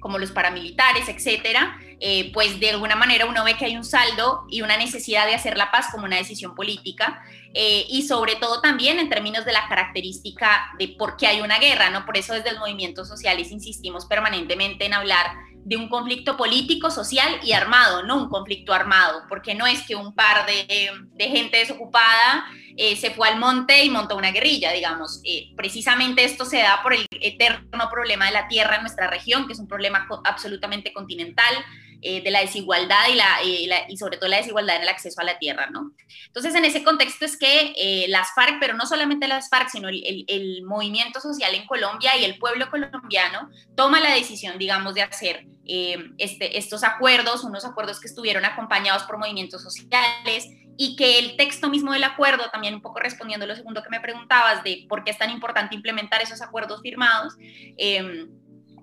como 0.00 0.18
los 0.18 0.32
paramilitares, 0.32 1.08
etcétera, 1.08 1.78
eh, 2.00 2.32
pues 2.32 2.58
de 2.58 2.70
alguna 2.70 2.96
manera 2.96 3.26
uno 3.26 3.44
ve 3.44 3.56
que 3.56 3.66
hay 3.66 3.76
un 3.76 3.84
saldo 3.84 4.46
y 4.48 4.62
una 4.62 4.76
necesidad 4.78 5.26
de 5.26 5.34
hacer 5.34 5.56
la 5.58 5.70
paz 5.70 5.88
como 5.92 6.06
una 6.06 6.16
decisión 6.16 6.54
política 6.54 7.22
eh, 7.52 7.84
y 7.88 8.02
sobre 8.02 8.36
todo 8.36 8.62
también 8.62 8.98
en 8.98 9.10
términos 9.10 9.44
de 9.44 9.52
la 9.52 9.68
característica 9.68 10.72
de 10.78 10.88
por 10.88 11.16
qué 11.16 11.26
hay 11.26 11.42
una 11.42 11.58
guerra, 11.58 11.90
¿no? 11.90 12.06
Por 12.06 12.16
eso 12.16 12.32
desde 12.32 12.52
los 12.52 12.60
movimientos 12.60 13.06
sociales 13.06 13.50
insistimos 13.50 14.06
permanentemente 14.06 14.86
en 14.86 14.94
hablar 14.94 15.26
de 15.64 15.76
un 15.76 15.88
conflicto 15.88 16.36
político, 16.36 16.90
social 16.90 17.40
y 17.42 17.52
armado, 17.52 18.02
no 18.02 18.16
un 18.16 18.28
conflicto 18.28 18.72
armado, 18.72 19.22
porque 19.28 19.54
no 19.54 19.66
es 19.66 19.82
que 19.86 19.94
un 19.94 20.14
par 20.14 20.46
de, 20.46 20.90
de 21.14 21.28
gente 21.28 21.58
desocupada 21.58 22.44
eh, 22.76 22.96
se 22.96 23.10
fue 23.10 23.28
al 23.28 23.38
monte 23.38 23.84
y 23.84 23.90
montó 23.90 24.16
una 24.16 24.30
guerrilla, 24.30 24.72
digamos. 24.72 25.20
Eh, 25.24 25.52
precisamente 25.56 26.24
esto 26.24 26.44
se 26.44 26.58
da 26.58 26.82
por 26.82 26.94
el 26.94 27.06
eterno 27.20 27.90
problema 27.90 28.26
de 28.26 28.32
la 28.32 28.48
tierra 28.48 28.76
en 28.76 28.82
nuestra 28.82 29.08
región, 29.08 29.46
que 29.46 29.52
es 29.52 29.58
un 29.58 29.68
problema 29.68 30.08
absolutamente 30.24 30.92
continental, 30.92 31.54
eh, 32.02 32.22
de 32.22 32.30
la 32.30 32.40
desigualdad 32.40 33.08
y, 33.10 33.14
la, 33.14 33.88
y, 33.88 33.96
sobre 33.96 34.16
todo 34.16 34.28
la 34.28 34.38
desigualdad 34.38 34.76
en 34.76 34.82
el 34.82 34.88
acceso 34.88 35.20
a 35.20 35.24
la 35.24 35.38
tierra, 35.38 35.68
¿no? 35.70 35.92
Entonces, 36.26 36.54
en 36.54 36.64
ese 36.64 36.82
contexto 36.82 37.24
es 37.24 37.36
que 37.36 37.72
eh, 37.76 38.06
las 38.08 38.32
FARC, 38.34 38.58
pero 38.60 38.74
no 38.74 38.86
solamente 38.86 39.28
las 39.28 39.48
FARC, 39.48 39.68
sino 39.68 39.88
el, 39.88 40.24
el, 40.26 40.62
movimiento 40.64 41.20
social 41.20 41.54
en 41.54 41.66
Colombia 41.66 42.16
y 42.16 42.24
el 42.24 42.38
pueblo 42.38 42.70
colombiano 42.70 43.50
toma 43.76 44.00
la 44.00 44.14
decisión, 44.14 44.58
digamos, 44.58 44.94
de 44.94 45.02
hacer 45.02 45.46
este, 45.66 46.58
estos 46.58 46.82
acuerdos, 46.82 47.44
unos 47.44 47.64
acuerdos 47.64 48.00
que 48.00 48.08
estuvieron 48.08 48.44
acompañados 48.44 49.04
por 49.04 49.18
movimientos 49.18 49.62
sociales 49.62 50.48
y 50.82 50.96
que 50.96 51.18
el 51.18 51.36
texto 51.36 51.68
mismo 51.68 51.92
del 51.92 52.04
acuerdo, 52.04 52.48
también 52.50 52.72
un 52.72 52.80
poco 52.80 53.00
respondiendo 53.00 53.46
lo 53.46 53.54
segundo 53.54 53.82
que 53.82 53.90
me 53.90 54.00
preguntabas 54.00 54.64
de 54.64 54.86
por 54.88 55.04
qué 55.04 55.10
es 55.10 55.18
tan 55.18 55.28
importante 55.28 55.74
implementar 55.74 56.22
esos 56.22 56.40
acuerdos 56.40 56.80
firmados, 56.80 57.34
eh, 57.76 58.26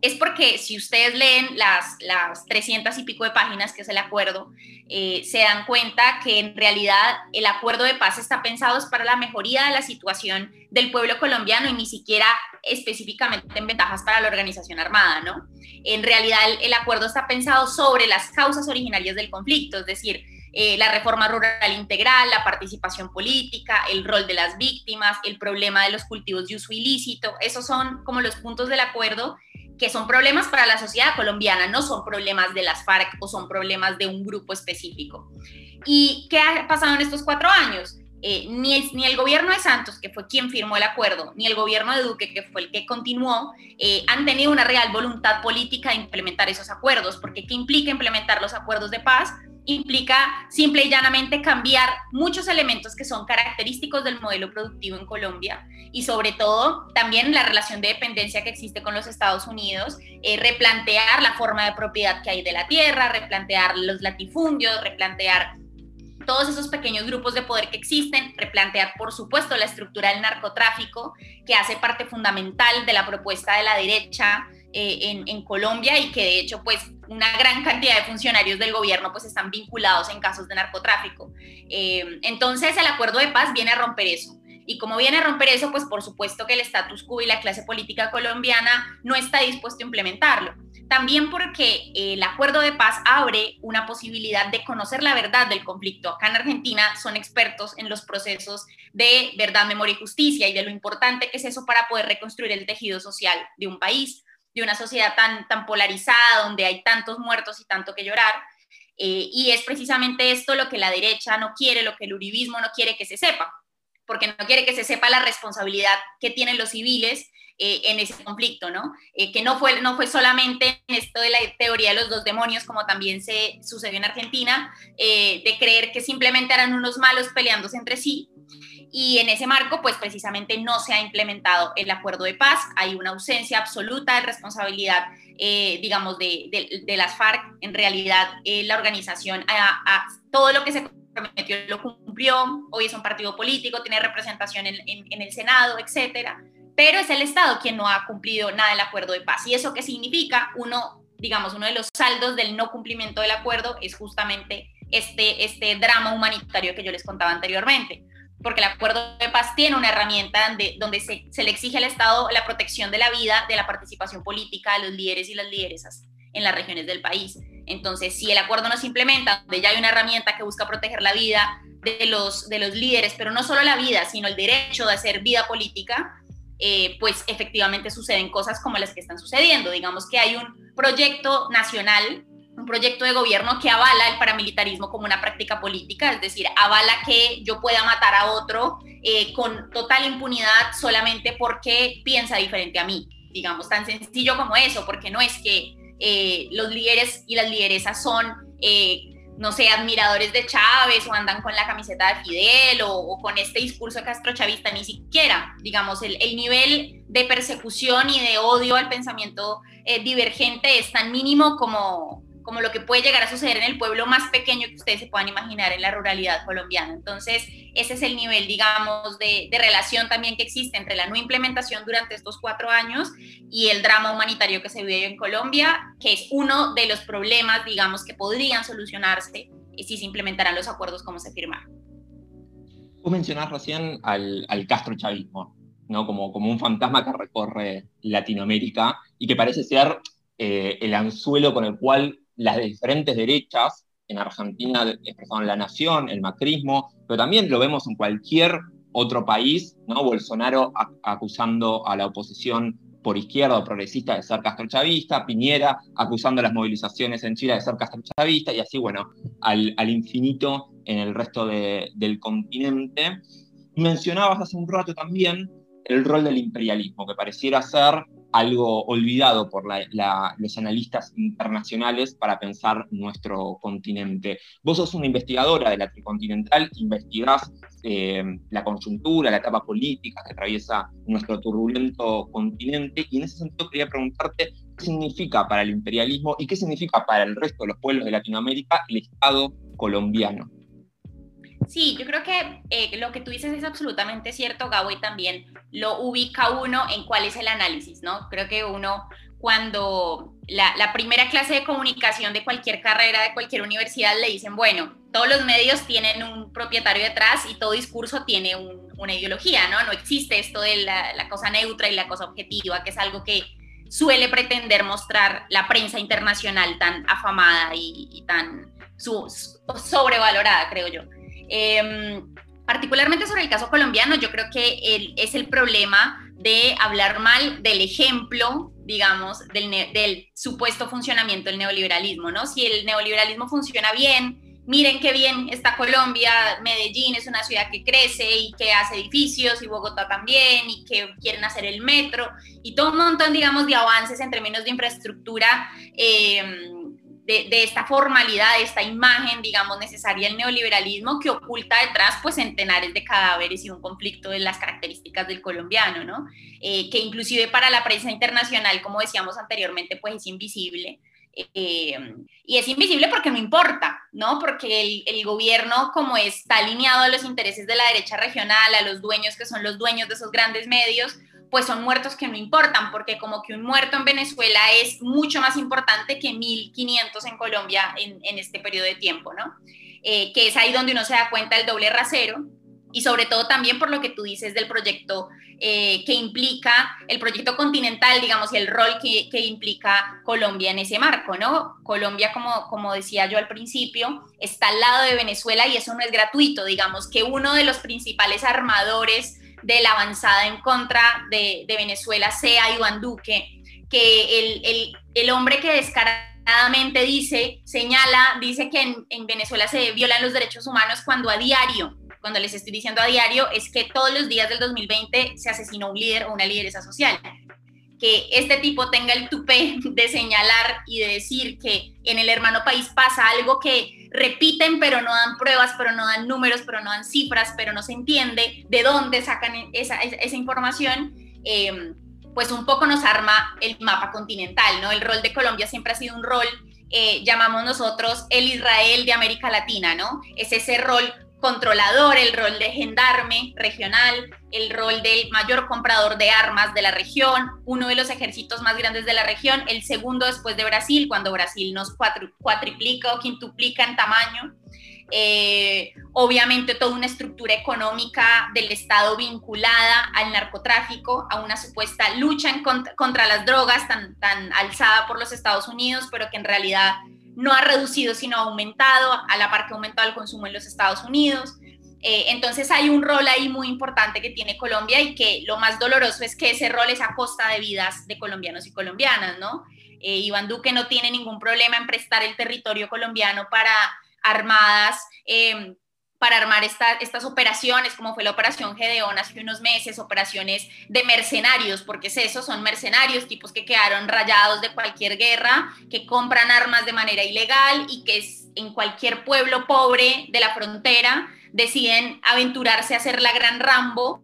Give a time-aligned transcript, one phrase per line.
[0.01, 3.97] es porque si ustedes leen las, las 300 y pico de páginas que es el
[3.97, 4.51] acuerdo,
[4.89, 9.15] eh, se dan cuenta que en realidad el acuerdo de paz está pensado para la
[9.15, 12.25] mejoría de la situación del pueblo colombiano y ni siquiera
[12.63, 15.47] específicamente en ventajas para la organización armada, ¿no?
[15.83, 20.23] En realidad el, acuerdo está pensado sobre las causas originarias del conflicto, es decir,
[20.53, 25.83] eh, la reforma rural integral, la participación política, el rol de las víctimas, el problema
[25.85, 29.37] de los cultivos de uso ilícito, esos son como los puntos del acuerdo
[29.77, 33.47] que son problemas para la sociedad colombiana, no son problemas de las FARC o son
[33.47, 35.31] problemas de un grupo específico.
[35.85, 37.97] ¿Y qué ha pasado en estos cuatro años?
[38.23, 41.53] Eh, ni, ni, el gobierno de Santos, que fue quien firmó el acuerdo, ni el
[41.53, 45.89] gobierno de Duque, que fue el que continuó, eh, han tenido una real voluntad política
[45.89, 49.33] de implementar esos acuerdos, porque ¿qué implica implementar los acuerdos de paz?
[49.67, 55.67] Implica simple y llanamente cambiar muchos elementos que son característicos del modelo productivo en Colombia
[55.91, 60.37] y sobre todo también la relación de dependencia que existe con los Estados Unidos, eh,
[60.37, 65.57] replantear la forma de propiedad que hay de la tierra, replantear los latifundios, replantear
[66.25, 71.13] todos esos pequeños grupos de poder que existen, replantear, por supuesto, la estructura del narcotráfico,
[71.45, 76.21] que hace parte fundamental de la propuesta de la derecha eh, en, Colombia y que
[76.21, 76.79] de hecho pues
[77.09, 81.31] una gran cantidad de funcionarios del gobierno pues están vinculados en casos de narcotráfico.
[81.39, 84.37] Eh, entonces el acuerdo de paz viene a romper eso.
[84.69, 87.39] Y como viene a romper eso, pues por supuesto que el status quo y la
[87.39, 90.53] clase política colombiana no está dispuesto a implementarlo.
[90.89, 96.09] También porque el acuerdo de paz abre una posibilidad de conocer la verdad del conflicto.
[96.09, 100.63] Acá en Argentina son expertos en los procesos de verdad, memoria y justicia y de
[100.63, 104.23] lo importante que es eso para poder reconstruir el tejido social de un país
[104.57, 108.33] de una sociedad tan, tan polarizada, donde hay tantos muertos y tanto que llorar.
[108.97, 112.59] Eh, y es precisamente esto lo que la derecha no quiere, lo que el uribismo
[112.59, 113.53] no quiere que se sepa,
[114.05, 118.23] porque no quiere que se sepa la responsabilidad que tienen los civiles eh, en ese
[118.23, 118.93] conflicto, ¿no?
[119.13, 122.23] Eh, que no fue, no fue solamente en esto de la teoría de los dos
[122.23, 127.77] demonios, como también se sucedió en Argentina, de creer que simplemente eran unos malos peleándose
[127.77, 128.29] entre sí,
[128.91, 132.95] y en ese marco, pues precisamente no se ha implementado el acuerdo de paz, hay
[132.95, 137.41] una ausencia absoluta de responsabilidad, eh, digamos, de, de, las FARC.
[137.61, 142.93] En realidad, eh, la organización, a, todo lo que se prometió lo cumplió, hoy es
[142.93, 146.41] un partido político, tiene representación en, en, el Senado, etcétera,
[146.75, 149.45] pero es el Estado quien no ha cumplido nada del acuerdo de paz.
[149.47, 150.51] ¿Y eso qué significa?
[150.55, 155.75] Uno, digamos, uno de los saldos del no cumplimiento del acuerdo es justamente este, este
[155.75, 158.03] drama humanitario que yo les contaba anteriormente
[158.41, 161.83] porque el acuerdo de paz tiene una herramienta donde, donde se, se, le exige al
[161.83, 165.47] Estado la protección de la vida, de la participación política de los líderes y las
[165.47, 166.03] lideresas
[166.33, 167.37] en las regiones del país.
[167.65, 171.01] Entonces, si el acuerdo no se implementa, donde ya hay una herramienta que busca proteger
[171.01, 174.85] la vida de los, de los líderes, pero no solo la vida, sino el derecho
[174.85, 176.15] de hacer vida política,
[176.59, 179.71] eh, pues efectivamente suceden cosas como las que están sucediendo.
[179.71, 182.25] Digamos que hay un proyecto nacional
[182.67, 187.41] proyecto de gobierno que avala el paramilitarismo como una práctica política, es decir, avala que
[187.43, 193.07] yo pueda matar a otro eh, con total impunidad solamente porque piensa diferente a mí,
[193.31, 198.03] digamos, tan sencillo como eso, porque no es que eh, los líderes y las lideresas
[198.03, 199.01] son, eh,
[199.37, 203.59] no sé, admiradores de Chávez o andan con la camiseta de Fidel o, con este
[203.59, 209.61] discurso castrochavista, ni siquiera, digamos, el, el, nivel de persecución y de odio al pensamiento
[210.03, 214.05] divergente es tan mínimo como como lo que puede llegar a suceder en el pueblo
[214.05, 216.93] más pequeño que ustedes se puedan imaginar en la ruralidad colombiana.
[216.93, 221.83] Entonces, ese es el nivel, digamos, de, relación también que existe entre la no implementación
[221.85, 223.09] durante estos cuatro años
[223.51, 227.65] y el drama humanitario que se vive en Colombia, que es uno de los problemas,
[227.65, 231.69] digamos, que podrían solucionarse si se implementaran los acuerdos como se firmaron.
[233.03, 235.53] Tú mencionás recién al, al Castro chavismo,
[235.89, 236.05] ¿no?
[236.05, 239.99] Como, como un fantasma que recorre Latinoamérica y que parece ser
[240.37, 246.21] eh, el anzuelo con el cual las diferentes derechas, en Argentina expresaron la nación, el
[246.21, 248.59] macrismo, pero también lo vemos en cualquier
[248.93, 250.03] otro país, ¿no?
[250.03, 250.71] Bolsonaro
[251.03, 256.53] acusando a la oposición por izquierda o progresista de ser castrochavista, Piñera acusando a las
[256.53, 262.19] movilizaciones en Chile de ser castrochavista, y así, bueno, al, infinito en el resto del
[262.19, 263.21] continente.
[263.75, 265.49] mencionabas hace un rato también
[265.85, 272.87] el rol del imperialismo, que pareciera ser algo olvidado por los analistas internacionales para pensar
[272.91, 274.39] nuestro continente.
[274.63, 277.51] Vos sos una investigadora de la tricontinental, investigás
[277.83, 283.69] eh, la coyuntura, la etapa política que atraviesa nuestro turbulento continente, y en ese sentido
[283.69, 287.77] quería preguntarte qué significa para el imperialismo y qué significa para el resto de los
[287.79, 290.56] pueblos de Latinoamérica el Estado colombiano.
[291.67, 295.99] Sí, yo creo que eh, lo que tú dices es absolutamente cierto, Gabo, también lo
[295.99, 298.27] ubica uno en cuál es el análisis, ¿no?
[298.29, 299.07] Creo que uno
[299.39, 304.95] cuando la, primera clase de comunicación de cualquier carrera, de cualquier universidad, le dicen, bueno,
[305.11, 309.83] todos los medios tienen un propietario detrás y todo discurso tiene una ideología, ¿no?
[309.83, 313.43] No existe esto de la, cosa neutra y la cosa objetiva, que es algo que
[313.89, 321.01] suele pretender mostrar la prensa internacional tan afamada y, tan sobrevalorada, creo yo.
[321.49, 322.23] Em,
[322.65, 327.81] particularmente sobre el caso colombiano, yo creo que es el problema de hablar mal del
[327.81, 332.45] ejemplo, digamos, del, del, supuesto funcionamiento del neoliberalismo, ¿no?
[332.45, 337.83] Si el neoliberalismo funciona bien, miren qué bien está Colombia, Medellín es una ciudad que
[337.83, 342.29] crece y que hace edificios, y Bogotá también, y que quieren hacer el metro,
[342.63, 345.71] y todo un montón, digamos, de avances en términos de infraestructura.
[345.95, 346.43] Eh,
[347.27, 352.93] de, esta formalidad, de esta imagen, digamos, necesaria del neoliberalismo que oculta detrás pues centenares
[352.93, 356.25] de cadáveres y un conflicto de las características del colombiano, ¿no?
[356.61, 360.99] Eh, que inclusive para la prensa internacional, como decíamos anteriormente, pues es invisible.
[361.53, 362.15] Eh,
[362.45, 364.39] y es invisible porque no importa, ¿no?
[364.39, 368.81] Porque el, el, gobierno, como está alineado a los intereses de la derecha regional, a
[368.83, 371.19] los dueños que son los dueños de esos grandes medios,
[371.49, 375.41] pues son muertos que no importan, porque como que un muerto en Venezuela es mucho
[375.41, 379.55] más importante que 1.500 en Colombia en, este periodo de tiempo, ¿no?
[380.03, 382.45] Eh, que es ahí donde uno se da cuenta del doble rasero
[382.91, 387.19] y sobre todo también por lo que tú dices del proyecto eh, que implica, el
[387.19, 391.77] proyecto continental, digamos, y el rol que, que, implica Colombia en ese marco, ¿no?
[391.83, 396.01] Colombia, como, como decía yo al principio, está al lado de Venezuela y eso no
[396.01, 401.65] es gratuito, digamos, que uno de los principales armadores de la avanzada en contra de,
[401.67, 409.67] Venezuela sea Iván Duque, que el, hombre que descaradamente dice, señala, dice que en, Venezuela
[409.67, 413.71] se violan los derechos humanos cuando a diario, cuando les estoy diciendo a diario, es
[413.71, 417.19] que todos los días del 2020 se asesinó un líder o una lideresa social
[417.99, 422.59] que este tipo tenga el tupé de señalar y de decir que en el hermano
[422.63, 426.91] país pasa algo que repiten pero no dan pruebas, pero no dan números, pero no
[426.91, 431.93] dan cifras, pero no se entiende de dónde sacan esa, esa información, eh,
[432.33, 434.91] pues un poco nos arma el mapa continental, ¿no?
[434.91, 436.45] El rol de Colombia siempre ha sido un rol,
[436.91, 440.21] eh, llamamos nosotros el Israel de América Latina, ¿no?
[440.35, 446.29] Es ese rol controlador, el rol de gendarme regional, el rol del mayor comprador de
[446.29, 450.25] armas de la región, uno de los ejércitos más grandes de la región, el segundo
[450.25, 451.95] después de Brasil, cuando Brasil nos
[452.39, 454.55] cuatriplica o quintuplica en tamaño.
[455.09, 462.61] Eh, obviamente toda una estructura económica del Estado vinculada al narcotráfico, a una supuesta lucha
[462.61, 466.95] contra, contra, las drogas tan, tan alzada por los Estados Unidos, pero que en realidad
[467.37, 470.53] no ha reducido, sino ha aumentado, a la par que ha aumentado el consumo en
[470.53, 471.59] los Estados Unidos.
[472.01, 475.77] Eh, entonces hay un rol ahí muy importante que tiene Colombia y que lo más
[475.77, 479.65] doloroso es que ese rol es a costa de vidas de colombianos y colombianas, ¿no?
[479.99, 483.71] Eh, Iván Duque no tiene ningún problema en prestar el territorio colombiano para
[484.23, 485.75] armadas eh,
[486.19, 491.83] para armar estas operaciones, como fue la operación Gedeón hace unos meses, operaciones de mercenarios,
[491.83, 496.85] porque es eso, son mercenarios, tipos que quedaron rayados de cualquier guerra, que compran armas
[496.85, 498.23] de manera ilegal y que
[498.55, 504.21] en cualquier pueblo pobre de la frontera deciden aventurarse a hacer la gran Rambo.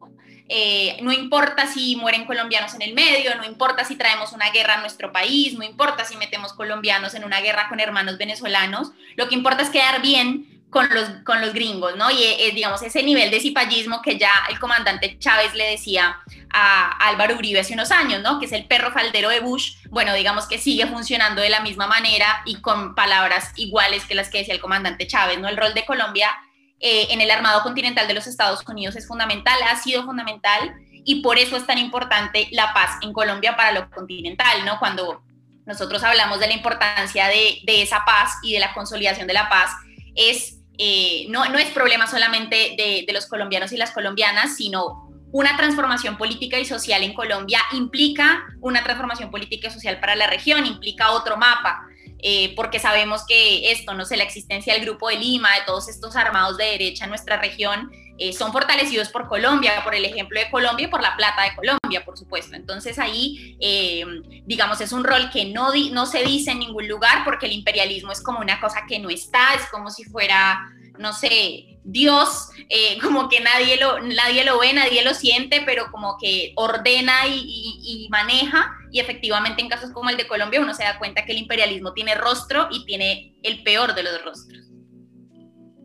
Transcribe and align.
Eh, 0.49 0.97
no 1.01 1.11
importa 1.13 1.67
si 1.67 1.95
mueren 1.95 2.25
colombianos 2.25 2.73
en 2.73 2.81
el 2.81 2.93
medio, 2.93 3.35
no 3.35 3.45
importa 3.45 3.85
si 3.85 3.95
traemos 3.95 4.33
una 4.33 4.49
guerra 4.49 4.75
a 4.75 4.81
nuestro 4.81 5.11
país, 5.11 5.53
no 5.53 5.63
importa 5.63 6.05
si 6.05 6.17
metemos 6.17 6.53
colombianos 6.53 7.13
en 7.13 7.23
una 7.23 7.39
guerra 7.39 7.69
con 7.69 7.79
hermanos 7.79 8.17
venezolanos, 8.17 8.91
lo 9.15 9.29
que 9.29 9.35
importa 9.35 9.63
es 9.63 9.69
quedar 9.69 10.01
bien 10.01 10.52
con 10.73 10.89
los, 10.89 11.07
con 11.23 11.39
los 11.39 11.53
gringos, 11.53 11.95
¿no? 11.95 12.09
Y 12.09 12.23
eh, 12.23 12.51
digamos 12.53 12.81
ese 12.81 13.03
nivel 13.03 13.29
de 13.29 13.39
cipallismo 13.39 14.01
que 14.01 14.17
ya 14.17 14.31
el 14.49 14.59
comandante 14.59 15.17
Chávez 15.19 15.53
le 15.53 15.69
decía 15.69 16.17
a 16.51 16.89
Álvaro 17.09 17.37
Uribe 17.37 17.59
hace 17.59 17.75
unos 17.75 17.91
años, 17.91 18.21
¿no? 18.21 18.39
Que 18.39 18.47
es 18.47 18.51
el 18.51 18.65
perro 18.65 18.91
faldero 18.91 19.29
de 19.29 19.39
Bush, 19.39 19.75
bueno, 19.89 20.13
digamos 20.15 20.47
que 20.47 20.57
sigue 20.57 20.87
funcionando 20.87 21.41
de 21.41 21.49
la 21.49 21.61
misma 21.61 21.85
manera 21.85 22.41
y 22.45 22.59
con 22.59 22.95
palabras 22.95 23.51
iguales 23.55 24.03
que 24.05 24.15
las 24.15 24.29
que 24.29 24.39
decía 24.39 24.55
el 24.55 24.59
comandante 24.59 25.05
Chávez, 25.05 25.39
¿no? 25.39 25.47
El 25.47 25.57
rol 25.57 25.75
de 25.75 25.85
Colombia 25.85 26.31
eh, 26.79 27.07
en 27.11 27.21
el 27.21 27.29
armado 27.29 27.61
continental 27.61 28.07
de 28.07 28.15
los 28.15 28.25
Estados 28.25 28.67
Unidos 28.67 28.95
es 28.95 29.07
fundamental, 29.07 29.57
ha 29.69 29.75
sido 29.75 30.03
fundamental 30.03 30.73
y 31.05 31.21
por 31.21 31.37
eso 31.37 31.55
es 31.55 31.67
tan 31.67 31.77
importante 31.77 32.47
la 32.51 32.73
paz 32.73 32.97
en 33.03 33.13
Colombia 33.13 33.55
para 33.55 33.71
lo 33.73 33.89
continental, 33.91 34.65
¿no? 34.65 34.79
Cuando 34.79 35.23
nosotros 35.67 36.03
hablamos 36.03 36.39
de 36.39 36.47
la 36.47 36.53
importancia 36.53 37.27
de, 37.27 37.59
de 37.63 37.83
esa 37.83 38.03
paz 38.05 38.33
y 38.41 38.53
de 38.53 38.59
la 38.59 38.73
consolidación 38.73 39.27
de 39.27 39.33
la 39.33 39.47
paz, 39.49 39.71
es 40.15 40.62
eh, 40.85 41.27
no, 41.29 41.45
no 41.45 41.57
es 41.57 41.69
problema 41.69 42.07
solamente 42.07 42.75
de, 42.75 43.13
los 43.13 43.25
colombianos 43.27 43.71
y 43.71 43.77
las 43.77 43.91
colombianas, 43.91 44.57
sino 44.57 45.09
una 45.31 45.55
transformación 45.55 46.17
política 46.17 46.59
y 46.59 46.65
social 46.65 47.03
en 47.03 47.13
Colombia 47.13 47.61
implica 47.71 48.43
una 48.59 48.83
transformación 48.83 49.31
política 49.31 49.69
y 49.69 49.71
social 49.71 50.01
para 50.01 50.17
la 50.17 50.27
región, 50.27 50.65
implica 50.65 51.11
otro 51.11 51.37
mapa. 51.37 51.87
eh, 52.25 52.53
porque 52.55 52.79
sabemos 52.79 53.25
que 53.25 53.71
esto, 53.71 53.93
no 53.93 54.05
sé, 54.05 54.17
la 54.17 54.23
existencia 54.23 54.73
del 54.73 54.83
Grupo 54.83 55.07
de 55.09 55.17
Lima, 55.17 55.49
de 55.55 55.65
todos 55.65 55.87
estos 55.87 56.17
armados 56.17 56.57
de 56.57 56.65
derecha 56.65 57.05
en 57.05 57.09
nuestra 57.09 57.37
región, 57.37 57.89
eh, 58.17 58.31
son 58.31 58.51
fortalecidos 58.51 59.09
por 59.09 59.27
Colombia, 59.27 59.81
por 59.83 59.95
el 59.95 60.05
ejemplo 60.05 60.39
de 60.39 60.49
Colombia 60.51 60.85
y 60.85 60.89
por 60.89 61.01
la 61.01 61.15
plata 61.15 61.43
de 61.43 61.55
Colombia, 61.55 62.05
por 62.05 62.17
supuesto. 62.17 62.55
Entonces 62.55 62.99
ahí, 62.99 63.57
eh, 63.59 64.05
digamos, 64.45 64.79
es 64.81 64.91
un 64.91 65.03
rol 65.03 65.31
que 65.31 65.45
no, 65.45 65.71
se 66.05 66.23
dice 66.23 66.51
en 66.51 66.59
ningún 66.59 66.87
lugar 66.87 67.23
porque 67.25 67.47
el 67.47 67.53
imperialismo 67.53 68.11
es 68.11 68.21
como 68.21 68.39
una 68.39 68.61
cosa 68.61 68.83
que 68.87 68.99
no 68.99 69.09
está, 69.09 69.55
es 69.55 69.65
como 69.71 69.89
si 69.89 70.03
fuera, 70.03 70.59
no 70.99 71.11
sé, 71.11 71.79
Dios, 71.83 72.49
eh, 72.69 72.99
como 73.01 73.29
que 73.29 73.39
nadie 73.39 73.77
lo, 73.79 73.99
nadie 73.99 74.43
lo 74.43 74.59
ve, 74.59 74.73
nadie 74.73 75.03
lo 75.03 75.15
siente, 75.15 75.63
pero 75.65 75.91
como 75.91 76.17
que 76.21 76.53
ordena 76.55 77.25
y 77.25 78.07
maneja. 78.11 78.77
Y 78.91 78.99
efectivamente 78.99 79.63
en 79.63 79.69
casos 79.69 79.89
como 79.89 80.11
el 80.11 80.17
de 80.17 80.27
Colombia 80.27 80.61
uno 80.61 80.75
se 80.75 80.83
da 80.83 80.99
cuenta 80.99 81.25
que 81.25 81.31
el 81.31 81.39
imperialismo 81.39 81.93
tiene 81.93 82.13
rostro 82.13 82.67
y 82.69 82.85
tiene 82.85 83.33
el 83.41 83.63
peor 83.63 83.95
de 83.95 84.03
los 84.03 84.23
rostros. 84.23 84.72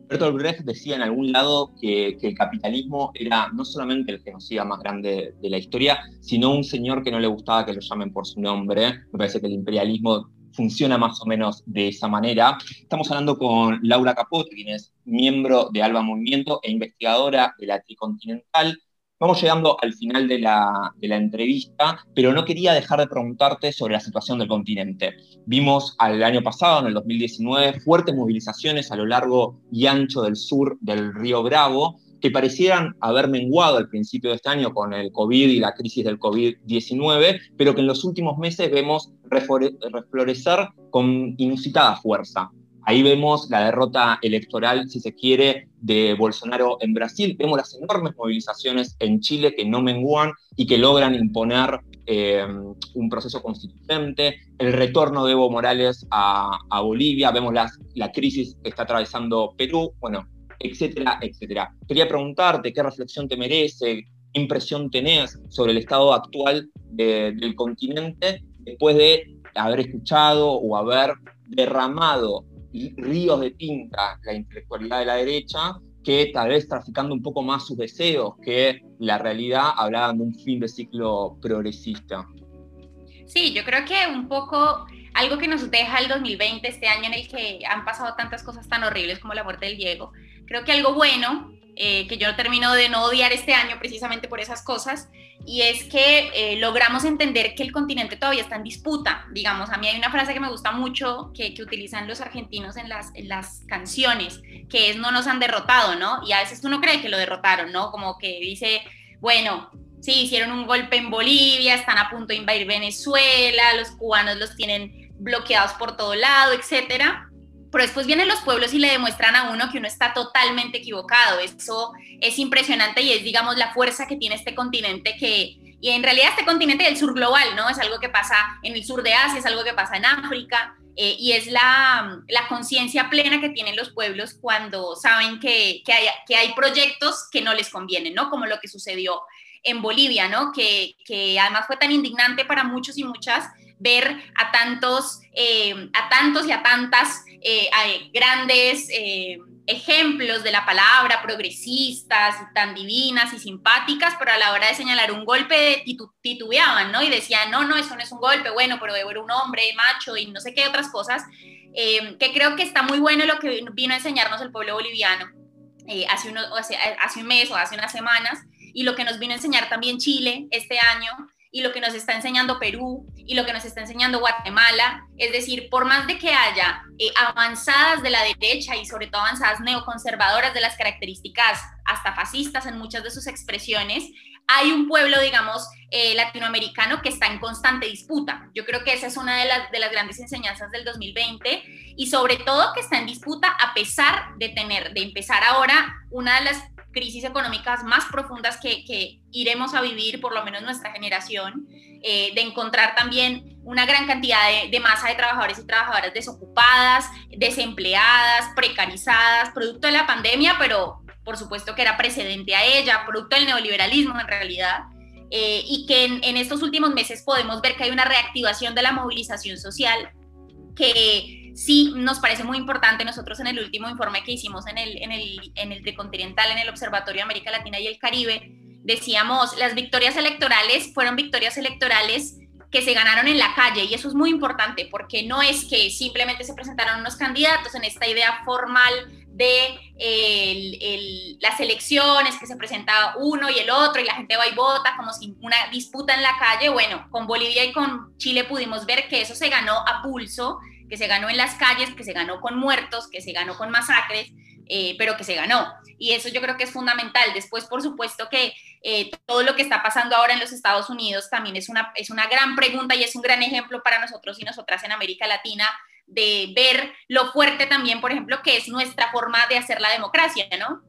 Bertolt 0.08 0.36
Brecht 0.36 0.60
decía 0.60 0.96
en 0.96 1.02
algún 1.02 1.32
lado 1.32 1.74
que, 1.78 2.18
el 2.20 2.34
capitalismo 2.34 3.12
era 3.14 3.50
no 3.52 3.64
solamente 3.64 4.10
el 4.10 4.22
genocida 4.22 4.64
más 4.64 4.80
grande 4.80 5.34
de 5.40 5.50
la 5.50 5.58
historia, 5.58 6.00
sino 6.20 6.50
un 6.50 6.64
señor 6.64 7.02
que 7.02 7.10
no 7.10 7.20
le 7.20 7.26
gustaba 7.26 7.66
que 7.66 7.74
lo 7.74 7.80
llamen 7.80 8.10
por 8.10 8.26
su 8.26 8.40
nombre. 8.40 9.00
Me 9.12 9.18
parece 9.18 9.38
que 9.38 9.46
el 9.46 9.52
imperialismo 9.52 10.30
funciona 10.52 10.96
más 10.96 11.20
o 11.20 11.26
menos 11.26 11.62
de 11.66 11.88
esa 11.88 12.08
manera. 12.08 12.56
Estamos 12.80 13.10
hablando 13.10 13.36
con 13.36 13.80
Laura 13.82 14.14
Capote, 14.14 14.54
quien 14.54 14.68
es 14.68 14.94
miembro 15.04 15.68
de 15.70 15.82
Alba 15.82 16.00
Movimiento 16.00 16.60
e 16.62 16.70
investigadora 16.70 17.54
de 17.58 17.66
la 17.66 17.82
Tricontinental. 17.82 18.80
Vamos 19.20 19.42
llegando 19.42 19.76
al 19.82 19.94
final 19.94 20.28
de 20.28 20.38
la, 20.38 20.94
entrevista, 21.00 21.98
pero 22.14 22.32
no 22.32 22.44
quería 22.44 22.72
dejar 22.72 23.00
de 23.00 23.08
preguntarte 23.08 23.72
sobre 23.72 23.94
la 23.94 24.00
situación 24.00 24.38
del 24.38 24.46
continente. 24.46 25.16
Vimos 25.44 25.96
al 25.98 26.22
año 26.22 26.40
pasado, 26.40 26.80
en 26.80 26.86
el 26.86 26.94
2019, 26.94 27.80
fuertes 27.80 28.14
movilizaciones 28.14 28.92
a 28.92 28.96
lo 28.96 29.06
largo 29.06 29.60
y 29.72 29.86
ancho 29.86 30.22
del 30.22 30.36
sur 30.36 30.78
del 30.80 31.12
río 31.12 31.42
Bravo, 31.42 31.98
que 32.20 32.30
parecieran 32.30 32.94
haber 33.00 33.28
menguado 33.28 33.78
al 33.78 33.88
principio 33.88 34.30
de 34.30 34.36
este 34.36 34.50
año 34.50 34.72
con 34.72 34.92
el 34.92 35.10
COVID 35.10 35.48
y 35.48 35.58
la 35.58 35.74
crisis 35.74 36.04
del 36.04 36.20
COVID-19, 36.20 37.40
pero 37.56 37.74
que 37.74 37.80
en 37.80 37.88
los 37.88 38.04
últimos 38.04 38.38
meses 38.38 38.70
vemos 38.70 39.10
reflorecer 39.24 40.68
con 40.90 41.34
inusitada 41.38 41.96
fuerza. 41.96 42.52
Ahí 42.88 43.02
vemos 43.02 43.50
la 43.50 43.66
derrota 43.66 44.18
electoral, 44.22 44.88
si 44.88 44.98
se 44.98 45.14
quiere, 45.14 45.68
de 45.78 46.14
Bolsonaro 46.14 46.78
en 46.80 46.94
Brasil. 46.94 47.36
Vemos 47.38 47.58
las 47.58 47.74
enormes 47.74 48.16
movilizaciones 48.16 48.96
en 48.98 49.20
Chile 49.20 49.54
que 49.54 49.66
no 49.66 49.82
menguan 49.82 50.32
y 50.56 50.66
que 50.66 50.78
logran 50.78 51.14
imponer 51.14 51.80
eh, 52.06 52.46
un 52.94 53.10
proceso 53.10 53.42
constituyente. 53.42 54.40
El 54.56 54.72
retorno 54.72 55.26
de 55.26 55.32
Evo 55.32 55.50
Morales 55.50 56.06
a, 56.10 56.80
Bolivia. 56.80 57.30
Vemos 57.30 57.52
la 57.52 58.10
crisis 58.10 58.56
que 58.62 58.70
está 58.70 58.84
atravesando 58.84 59.52
Perú. 59.54 59.92
Bueno, 60.00 60.26
etcétera, 60.58 61.18
etcétera. 61.20 61.74
Quería 61.86 62.08
preguntarte 62.08 62.72
qué 62.72 62.82
reflexión 62.82 63.28
te 63.28 63.36
merece, 63.36 64.06
qué 64.32 64.40
impresión 64.40 64.90
tenés 64.90 65.38
sobre 65.50 65.72
el 65.72 65.78
estado 65.78 66.14
actual 66.14 66.70
del 66.86 67.54
continente 67.54 68.42
después 68.60 68.96
de 68.96 69.36
haber 69.54 69.80
escuchado 69.80 70.52
o 70.52 70.74
haber 70.74 71.12
derramado 71.48 72.44
ríos 72.72 73.40
de 73.40 73.50
tinta 73.52 74.18
la 74.24 74.34
intelectualidad 74.34 75.00
de 75.00 75.06
la 75.06 75.14
derecha, 75.16 75.74
que 76.04 76.30
tal 76.32 76.48
vez 76.48 76.68
traficando 76.68 77.14
un 77.14 77.22
poco 77.22 77.42
más 77.42 77.66
sus 77.66 77.76
deseos 77.76 78.34
que 78.42 78.82
la 78.98 79.18
realidad 79.18 79.70
hablaban 79.76 80.18
de 80.18 80.24
un 80.24 80.34
fin 80.34 80.60
de 80.60 80.68
ciclo 80.68 81.36
progresista. 81.40 82.26
Sí, 83.26 83.52
yo 83.52 83.62
creo 83.64 83.84
que 83.84 83.94
un 84.10 84.28
poco 84.28 84.86
algo 85.14 85.36
que 85.36 85.48
nos 85.48 85.70
deja 85.70 85.98
el 85.98 86.08
2020, 86.08 86.66
este 86.66 86.88
año 86.88 87.06
en 87.06 87.14
el 87.14 87.28
que 87.28 87.60
han 87.68 87.84
pasado 87.84 88.14
tantas 88.16 88.42
cosas 88.42 88.68
tan 88.68 88.84
horribles 88.84 89.18
como 89.18 89.34
la 89.34 89.44
muerte 89.44 89.66
del 89.66 89.76
Diego, 89.76 90.12
creo 90.46 90.64
que 90.64 90.72
algo 90.72 90.94
bueno 90.94 91.52
eh, 91.76 92.06
que 92.08 92.18
yo 92.18 92.34
termino 92.34 92.72
de 92.74 92.88
no 92.88 93.04
odiar 93.04 93.32
este 93.32 93.54
año 93.54 93.76
precisamente 93.78 94.28
por 94.28 94.40
esas 94.40 94.62
cosas, 94.62 95.10
y 95.48 95.62
es 95.62 95.84
que 95.84 96.30
eh, 96.34 96.56
logramos 96.58 97.04
entender 97.04 97.54
que 97.54 97.62
el 97.62 97.72
continente 97.72 98.16
todavía 98.16 98.42
está 98.42 98.56
en 98.56 98.64
disputa. 98.64 99.24
Digamos, 99.32 99.70
a 99.70 99.78
mí 99.78 99.88
hay 99.88 99.96
una 99.96 100.10
frase 100.10 100.34
que 100.34 100.40
me 100.40 100.50
gusta 100.50 100.72
mucho 100.72 101.32
que, 101.34 101.54
que 101.54 101.62
utilizan 101.62 102.06
los 102.06 102.20
argentinos 102.20 102.76
en 102.76 102.90
las, 102.90 103.14
en 103.14 103.28
las 103.28 103.62
canciones, 103.66 104.42
que 104.68 104.90
es 104.90 104.96
no 104.98 105.10
nos 105.10 105.26
han 105.26 105.40
derrotado, 105.40 105.94
¿no? 105.94 106.20
Y 106.26 106.32
a 106.32 106.40
veces 106.40 106.60
tú 106.60 106.68
no 106.68 106.82
crees 106.82 107.00
que 107.00 107.08
lo 107.08 107.16
derrotaron, 107.16 107.72
¿no? 107.72 107.90
Como 107.90 108.18
que 108.18 108.38
dice, 108.40 108.82
bueno, 109.20 109.70
sí, 110.02 110.24
hicieron 110.24 110.52
un 110.52 110.66
golpe 110.66 110.96
en 110.96 111.08
Bolivia, 111.08 111.76
están 111.76 111.96
a 111.96 112.10
punto 112.10 112.26
de 112.26 112.36
invadir 112.36 112.66
Venezuela, 112.66 113.72
los 113.72 113.92
cubanos 113.92 114.36
los 114.36 114.54
tienen 114.54 115.14
bloqueados 115.18 115.72
por 115.72 115.96
todo 115.96 116.14
lado, 116.14 116.52
etcétera 116.52 117.27
pero 117.70 117.84
después 117.84 118.06
vienen 118.06 118.28
los 118.28 118.40
pueblos 118.40 118.72
y 118.72 118.78
le 118.78 118.90
demuestran 118.90 119.36
a 119.36 119.50
uno 119.50 119.70
que 119.70 119.78
uno 119.78 119.86
está 119.86 120.14
totalmente 120.14 120.78
equivocado. 120.78 121.38
Eso 121.40 121.92
es 122.20 122.38
impresionante 122.38 123.02
y 123.02 123.12
es, 123.12 123.22
digamos, 123.22 123.56
la 123.56 123.72
fuerza 123.72 124.06
que 124.06 124.16
tiene 124.16 124.34
este 124.34 124.54
continente 124.54 125.16
que, 125.18 125.56
y 125.80 125.90
en 125.90 126.02
realidad 126.02 126.30
este 126.30 126.44
continente 126.44 126.84
del 126.84 126.96
sur 126.96 127.14
global, 127.14 127.54
¿no? 127.56 127.68
Es 127.68 127.78
algo 127.78 128.00
que 128.00 128.08
pasa 128.08 128.36
en 128.62 128.74
el 128.74 128.84
sur 128.84 129.02
de 129.02 129.14
Asia, 129.14 129.38
es 129.38 129.46
algo 129.46 129.64
que 129.64 129.74
pasa 129.74 129.96
en 129.96 130.06
África, 130.06 130.74
eh, 130.96 131.14
y 131.16 131.30
es 131.30 131.46
la, 131.46 132.22
conciencia 132.48 133.08
plena 133.08 133.40
que 133.40 133.50
tienen 133.50 133.76
los 133.76 133.90
pueblos 133.90 134.34
cuando 134.40 134.96
saben 134.96 135.38
que, 135.38 135.82
que, 135.84 135.92
hay, 135.92 136.06
que 136.26 136.34
hay 136.34 136.54
proyectos 136.54 137.28
que 137.30 137.40
no 137.40 137.54
les 137.54 137.70
convienen, 137.70 138.14
¿no? 138.14 138.30
Como 138.30 138.46
lo 138.46 138.58
que 138.58 138.66
sucedió 138.66 139.22
en 139.62 139.80
Bolivia, 139.80 140.28
¿no? 140.28 140.50
Que, 140.50 140.96
que 141.04 141.38
además 141.38 141.66
fue 141.66 141.76
tan 141.76 141.92
indignante 141.92 142.44
para 142.44 142.64
muchos 142.64 142.98
y 142.98 143.04
muchas 143.04 143.44
ver 143.78 144.18
a 144.36 144.50
tantos, 144.50 145.20
eh, 145.32 145.90
a 145.92 146.08
tantos 146.08 146.46
y 146.46 146.52
a 146.52 146.62
tantas 146.62 147.24
eh, 147.26 147.70
grandes 148.12 148.88
eh, 148.90 149.38
ejemplos 149.66 150.42
de 150.42 150.50
la 150.50 150.64
palabra, 150.64 151.22
progresistas, 151.22 152.36
tan 152.54 152.74
divinas 152.74 153.32
y 153.34 153.38
simpáticas, 153.38 154.14
pero 154.18 154.32
a 154.32 154.38
la 154.38 154.52
hora 154.52 154.68
de 154.68 154.74
señalar 154.74 155.12
un 155.12 155.24
golpe 155.24 155.84
titubeaban, 156.22 156.90
¿no? 156.90 157.02
Y 157.02 157.10
decían, 157.10 157.50
no, 157.50 157.64
no, 157.64 157.76
eso 157.76 157.94
no 157.94 158.02
es 158.02 158.10
un 158.10 158.18
golpe, 158.18 158.50
bueno, 158.50 158.78
pero 158.80 158.94
ser 158.94 159.18
un 159.18 159.30
hombre 159.30 159.62
macho 159.76 160.16
y 160.16 160.26
no 160.26 160.40
sé 160.40 160.54
qué 160.54 160.66
otras 160.66 160.88
cosas, 160.88 161.22
que 161.74 162.32
creo 162.32 162.56
que 162.56 162.62
está 162.62 162.82
muy 162.82 162.98
bueno 162.98 163.26
lo 163.26 163.38
que 163.38 163.62
vino 163.74 163.92
a 163.92 163.98
enseñarnos 163.98 164.40
el 164.40 164.50
pueblo 164.50 164.74
boliviano 164.74 165.26
hace, 166.08 166.30
uno, 166.30 166.40
hace, 166.56 166.76
hace 166.76 167.20
un 167.20 167.26
mes 167.26 167.50
o 167.50 167.56
hace 167.56 167.74
unas 167.74 167.92
semanas, 167.92 168.40
y 168.72 168.84
lo 168.84 168.94
que 168.96 169.04
nos 169.04 169.18
vino 169.18 169.32
a 169.32 169.36
enseñar 169.36 169.68
también 169.68 169.98
Chile 169.98 170.46
este 170.50 170.78
año, 170.78 171.10
y 171.50 171.62
lo 171.62 171.72
que 171.72 171.80
nos 171.80 171.94
está 171.94 172.14
enseñando 172.14 172.58
Perú 172.58 173.06
y 173.16 173.34
lo 173.34 173.46
que 173.46 173.52
nos 173.52 173.64
está 173.64 173.80
enseñando 173.80 174.20
Guatemala. 174.20 175.06
Es 175.16 175.32
decir, 175.32 175.68
por 175.70 175.86
más 175.86 176.06
de 176.06 176.18
que 176.18 176.32
haya 176.32 176.82
eh, 176.98 177.10
avanzadas 177.16 178.02
de 178.02 178.10
la 178.10 178.22
derecha 178.22 178.76
y 178.76 178.84
sobre 178.84 179.06
todo 179.06 179.22
avanzadas 179.22 179.60
neoconservadoras 179.60 180.52
de 180.52 180.60
las 180.60 180.76
características 180.76 181.60
hasta 181.86 182.14
fascistas 182.14 182.66
en 182.66 182.78
muchas 182.78 183.02
de 183.02 183.10
sus 183.10 183.26
expresiones, 183.26 184.04
hay 184.50 184.72
un 184.72 184.88
pueblo, 184.88 185.20
digamos, 185.20 185.68
eh, 185.90 186.14
latinoamericano 186.14 187.02
que 187.02 187.10
está 187.10 187.26
en 187.26 187.38
constante 187.38 187.86
disputa. 187.86 188.48
Yo 188.54 188.64
creo 188.64 188.82
que 188.82 188.94
esa 188.94 189.06
es 189.06 189.16
una 189.18 189.36
de 189.36 189.44
las, 189.44 189.70
de 189.70 189.78
las 189.78 189.90
grandes 189.90 190.18
enseñanzas 190.20 190.70
del 190.70 190.84
2020 190.84 191.64
y 191.96 192.06
sobre 192.06 192.36
todo 192.36 192.72
que 192.72 192.80
está 192.80 192.98
en 192.98 193.06
disputa 193.06 193.48
a 193.48 193.74
pesar 193.74 194.36
de 194.38 194.48
tener, 194.48 194.94
de 194.94 195.02
empezar 195.02 195.44
ahora 195.44 195.94
una 196.10 196.38
de 196.38 196.46
las 196.46 196.62
crisis 196.92 197.24
económicas 197.24 197.84
más 197.84 198.04
profundas 198.06 198.58
que, 198.60 199.20
iremos 199.30 199.74
a 199.74 199.82
vivir, 199.82 200.20
por 200.20 200.34
lo 200.34 200.44
menos 200.44 200.62
nuestra 200.62 200.92
generación, 200.92 201.66
eh, 202.02 202.32
de 202.34 202.40
encontrar 202.40 202.94
también 202.94 203.58
una 203.64 203.84
gran 203.84 204.06
cantidad 204.06 204.38
de, 204.70 204.80
masa 204.80 205.08
de 205.08 205.14
trabajadores 205.14 205.58
y 205.58 205.66
trabajadoras 205.66 206.14
desocupadas, 206.14 207.06
desempleadas, 207.36 208.50
precarizadas, 208.56 209.50
producto 209.50 209.86
de 209.86 209.92
la 209.92 210.06
pandemia, 210.06 210.56
pero 210.58 211.02
por 211.24 211.36
supuesto 211.36 211.74
que 211.74 211.82
era 211.82 211.96
precedente 211.96 212.54
a 212.54 212.64
ella, 212.64 213.04
producto 213.06 213.36
del 213.36 213.46
neoliberalismo 213.46 214.18
en 214.18 214.26
realidad. 214.26 214.84
Eh, 215.30 215.62
y 215.66 215.84
que 215.86 216.06
en 216.06 216.36
estos 216.38 216.62
últimos 216.62 216.94
meses 216.94 217.22
podemos 217.22 217.60
ver 217.60 217.76
que 217.76 217.84
hay 217.84 217.90
una 217.90 218.06
reactivación 218.06 218.74
de 218.74 218.80
la 218.80 218.92
movilización 218.92 219.58
social 219.58 220.10
que 220.74 221.37
sí 221.58 221.92
nos 221.96 222.20
parece 222.20 222.44
muy 222.44 222.56
importante. 222.56 223.04
Nosotros 223.04 223.40
en 223.40 223.48
el 223.48 223.58
último 223.58 223.88
informe 223.88 224.22
que 224.22 224.32
hicimos 224.32 224.66
en 224.68 224.78
el, 224.78 225.02
en 225.02 225.10
el, 225.10 225.52
en 225.56 225.72
el 225.72 225.94
Continental, 225.96 226.50
en 226.52 226.58
el 226.58 226.68
Observatorio 226.68 227.18
de 227.18 227.24
América 227.24 227.50
Latina 227.50 227.80
y 227.80 227.88
el 227.88 227.98
Caribe, 227.98 228.52
decíamos, 228.84 229.56
las 229.58 229.74
victorias 229.74 230.16
electorales 230.16 230.94
fueron 230.94 231.16
victorias 231.16 231.58
electorales 231.58 232.38
que 232.70 232.82
se 232.82 232.92
ganaron 232.94 233.26
en 233.28 233.38
la 233.38 233.54
calle 233.54 233.84
y 233.84 233.94
eso 233.94 234.08
es 234.08 234.14
muy 234.14 234.30
importante 234.30 234.86
porque 234.90 235.24
no 235.24 235.42
es 235.42 235.64
que 235.64 235.90
simplemente 235.90 236.44
se 236.44 236.54
presentaron 236.54 237.00
unos 237.00 237.16
candidatos 237.16 237.74
en 237.74 237.84
esta 237.84 238.06
idea 238.06 238.42
formal 238.44 238.92
de 239.26 239.78
las 241.40 241.58
elecciones, 241.60 242.36
que 242.38 242.46
se 242.46 242.56
presenta 242.56 243.14
uno 243.18 243.50
y 243.50 243.58
el 243.58 243.70
otro 243.70 244.00
y 244.00 244.04
la 244.04 244.14
gente 244.14 244.36
va 244.36 244.46
y 244.46 244.54
vota 244.54 244.94
como 244.96 245.12
si 245.12 245.34
una 245.40 245.56
disputa 245.72 246.14
en 246.14 246.22
la 246.22 246.36
calle. 246.38 246.68
Bueno, 246.68 247.08
con 247.10 247.26
Bolivia 247.26 247.64
y 247.64 247.72
con 247.72 248.16
Chile 248.18 248.44
pudimos 248.44 248.86
ver 248.86 249.08
que 249.08 249.22
eso 249.22 249.34
se 249.34 249.48
ganó 249.48 249.78
a 249.86 250.02
pulso 250.02 250.60
que 250.88 250.96
se 250.96 251.06
ganó 251.06 251.28
en 251.28 251.36
las 251.36 251.54
calles, 251.54 251.94
que 251.94 252.04
se 252.04 252.12
ganó 252.12 252.40
con 252.40 252.58
muertos, 252.58 253.08
que 253.08 253.20
se 253.20 253.32
ganó 253.32 253.56
con 253.56 253.70
masacres, 253.70 254.30
eh, 254.68 254.94
pero 254.98 255.16
que 255.16 255.24
se 255.24 255.34
ganó. 255.34 255.72
Y 255.98 256.12
eso 256.12 256.28
yo 256.28 256.40
creo 256.40 256.56
que 256.56 256.64
es 256.64 256.70
fundamental. 256.70 257.32
Después, 257.34 257.64
por 257.64 257.82
supuesto 257.82 258.28
que 258.28 258.52
eh, 258.82 259.10
todo 259.26 259.42
lo 259.42 259.56
que 259.56 259.62
está 259.62 259.82
pasando 259.82 260.16
ahora 260.16 260.34
en 260.34 260.40
los 260.40 260.52
Estados 260.52 260.90
Unidos 260.90 261.28
también 261.30 261.56
es 261.56 261.68
una, 261.68 261.92
es 261.94 262.10
una 262.10 262.26
gran 262.26 262.54
pregunta 262.54 262.94
y 262.94 263.02
es 263.02 263.16
un 263.16 263.22
gran 263.22 263.42
ejemplo 263.42 263.82
para 263.82 263.98
nosotros 263.98 264.38
y 264.38 264.44
nosotras 264.44 264.84
en 264.84 264.92
América 264.92 265.26
Latina 265.26 265.68
de 266.06 266.52
ver 266.54 266.92
lo 267.08 267.32
fuerte 267.32 267.66
también, 267.66 268.00
por 268.00 268.12
ejemplo, 268.12 268.42
que 268.42 268.56
es 268.56 268.68
nuestra 268.68 269.10
forma 269.10 269.46
de 269.48 269.58
hacer 269.58 269.80
la 269.80 269.90
democracia, 269.90 270.46
¿no? 270.58 270.82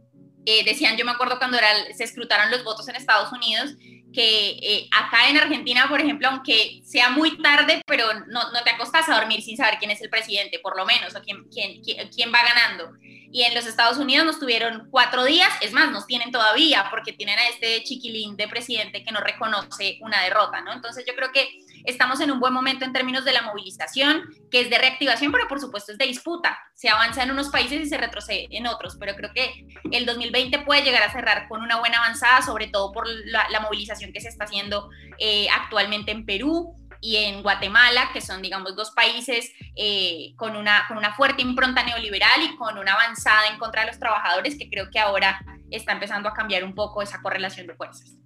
Eh, 0.45 0.63
decían, 0.63 0.97
yo 0.97 1.05
me 1.05 1.11
acuerdo 1.11 1.37
cuando 1.37 1.57
era, 1.57 1.67
se 1.95 2.03
escrutaron 2.03 2.49
los 2.49 2.63
votos 2.63 2.87
en 2.87 2.95
Estados 2.95 3.31
Unidos, 3.31 3.75
que 4.13 4.49
eh, 4.61 4.89
acá 4.91 5.29
en 5.29 5.37
Argentina, 5.37 5.87
por 5.87 6.01
ejemplo, 6.01 6.27
aunque 6.29 6.81
sea 6.83 7.09
muy 7.09 7.37
tarde, 7.41 7.81
pero 7.85 8.05
no, 8.27 8.51
no, 8.51 8.63
te 8.63 8.71
acostas 8.71 9.07
a 9.09 9.15
dormir 9.19 9.41
sin 9.41 9.57
saber 9.57 9.77
quién 9.77 9.91
es 9.91 10.01
el 10.01 10.09
presidente, 10.09 10.59
por 10.59 10.75
lo 10.75 10.85
menos, 10.85 11.15
o 11.15 11.21
quién, 11.21 11.43
quién, 11.49 11.81
quién, 11.81 12.33
va 12.33 12.39
ganando. 12.43 12.91
Y 13.31 13.43
en 13.43 13.53
los 13.53 13.67
Estados 13.67 13.97
Unidos 13.97 14.25
nos 14.25 14.39
tuvieron 14.39 14.87
cuatro 14.89 15.23
días, 15.23 15.51
es 15.61 15.71
más, 15.71 15.91
nos 15.91 16.07
tienen 16.07 16.31
todavía, 16.31 16.87
porque 16.89 17.13
tienen 17.13 17.37
a 17.37 17.49
este 17.49 17.83
chiquilín 17.83 18.35
de 18.35 18.47
presidente 18.47 19.03
que 19.03 19.11
no 19.11 19.19
reconoce 19.19 19.99
una 20.01 20.23
derrota, 20.23 20.61
¿no? 20.61 20.73
Entonces 20.73 21.05
yo 21.07 21.15
creo 21.15 21.31
que 21.31 21.47
estamos 21.85 22.19
en 22.21 22.31
un 22.31 22.39
buen 22.39 22.53
momento 22.53 22.85
en 22.85 22.93
términos 22.93 23.25
de 23.25 23.33
la 23.33 23.41
movilización, 23.43 24.23
que 24.51 24.61
es 24.61 24.69
de 24.69 24.77
reactivación, 24.77 25.31
pero 25.31 25.47
por 25.47 25.59
supuesto 25.59 25.91
es 25.91 25.97
de 25.97 26.05
disputa. 26.05 26.57
Se 26.73 26.89
avanza 26.89 27.23
en 27.23 27.31
unos 27.31 27.49
países 27.49 27.81
y 27.81 27.85
se 27.85 27.97
retrocede 27.97 28.47
en 28.51 28.67
otros, 28.67 28.97
pero 28.99 29.15
creo 29.15 29.31
que 29.33 29.67
el 29.91 30.05
2020 30.05 30.59
puede 30.59 30.83
llegar 30.83 31.03
a 31.03 31.11
cerrar 31.11 31.47
con 31.47 31.61
una 31.61 31.79
buena 31.79 31.99
avanzada, 31.99 32.41
sobre 32.41 32.67
todo 32.67 32.91
por 32.91 33.07
la, 33.07 33.59
movilización 33.59 34.13
que 34.13 34.21
se 34.21 34.29
está 34.29 34.45
haciendo 34.45 34.89
eh, 35.17 35.47
actualmente 35.49 36.11
en 36.11 36.25
Perú 36.25 36.73
y 37.01 37.17
en 37.17 37.41
Guatemala, 37.41 38.09
que 38.13 38.21
son, 38.21 38.41
digamos, 38.41 38.75
dos 38.75 38.91
países 38.91 39.51
eh, 39.75 40.33
con, 40.35 40.55
una, 40.55 40.85
con 40.87 40.97
una 40.97 41.13
fuerte 41.13 41.41
impronta 41.41 41.83
neoliberal 41.83 42.41
y 42.43 42.55
con 42.55 42.77
una 42.77 42.93
avanzada 42.93 43.47
en 43.47 43.57
contra 43.57 43.81
de 43.81 43.87
los 43.87 43.99
trabajadores, 43.99 44.57
que 44.57 44.69
creo 44.69 44.89
que 44.91 44.99
ahora 44.99 45.39
está 45.71 45.93
empezando 45.93 46.29
a 46.29 46.33
cambiar 46.33 46.63
un 46.63 46.75
poco 46.75 47.01
esa 47.01 47.21
correlación 47.21 47.67
de 47.67 47.75
fuerzas. 47.75 48.18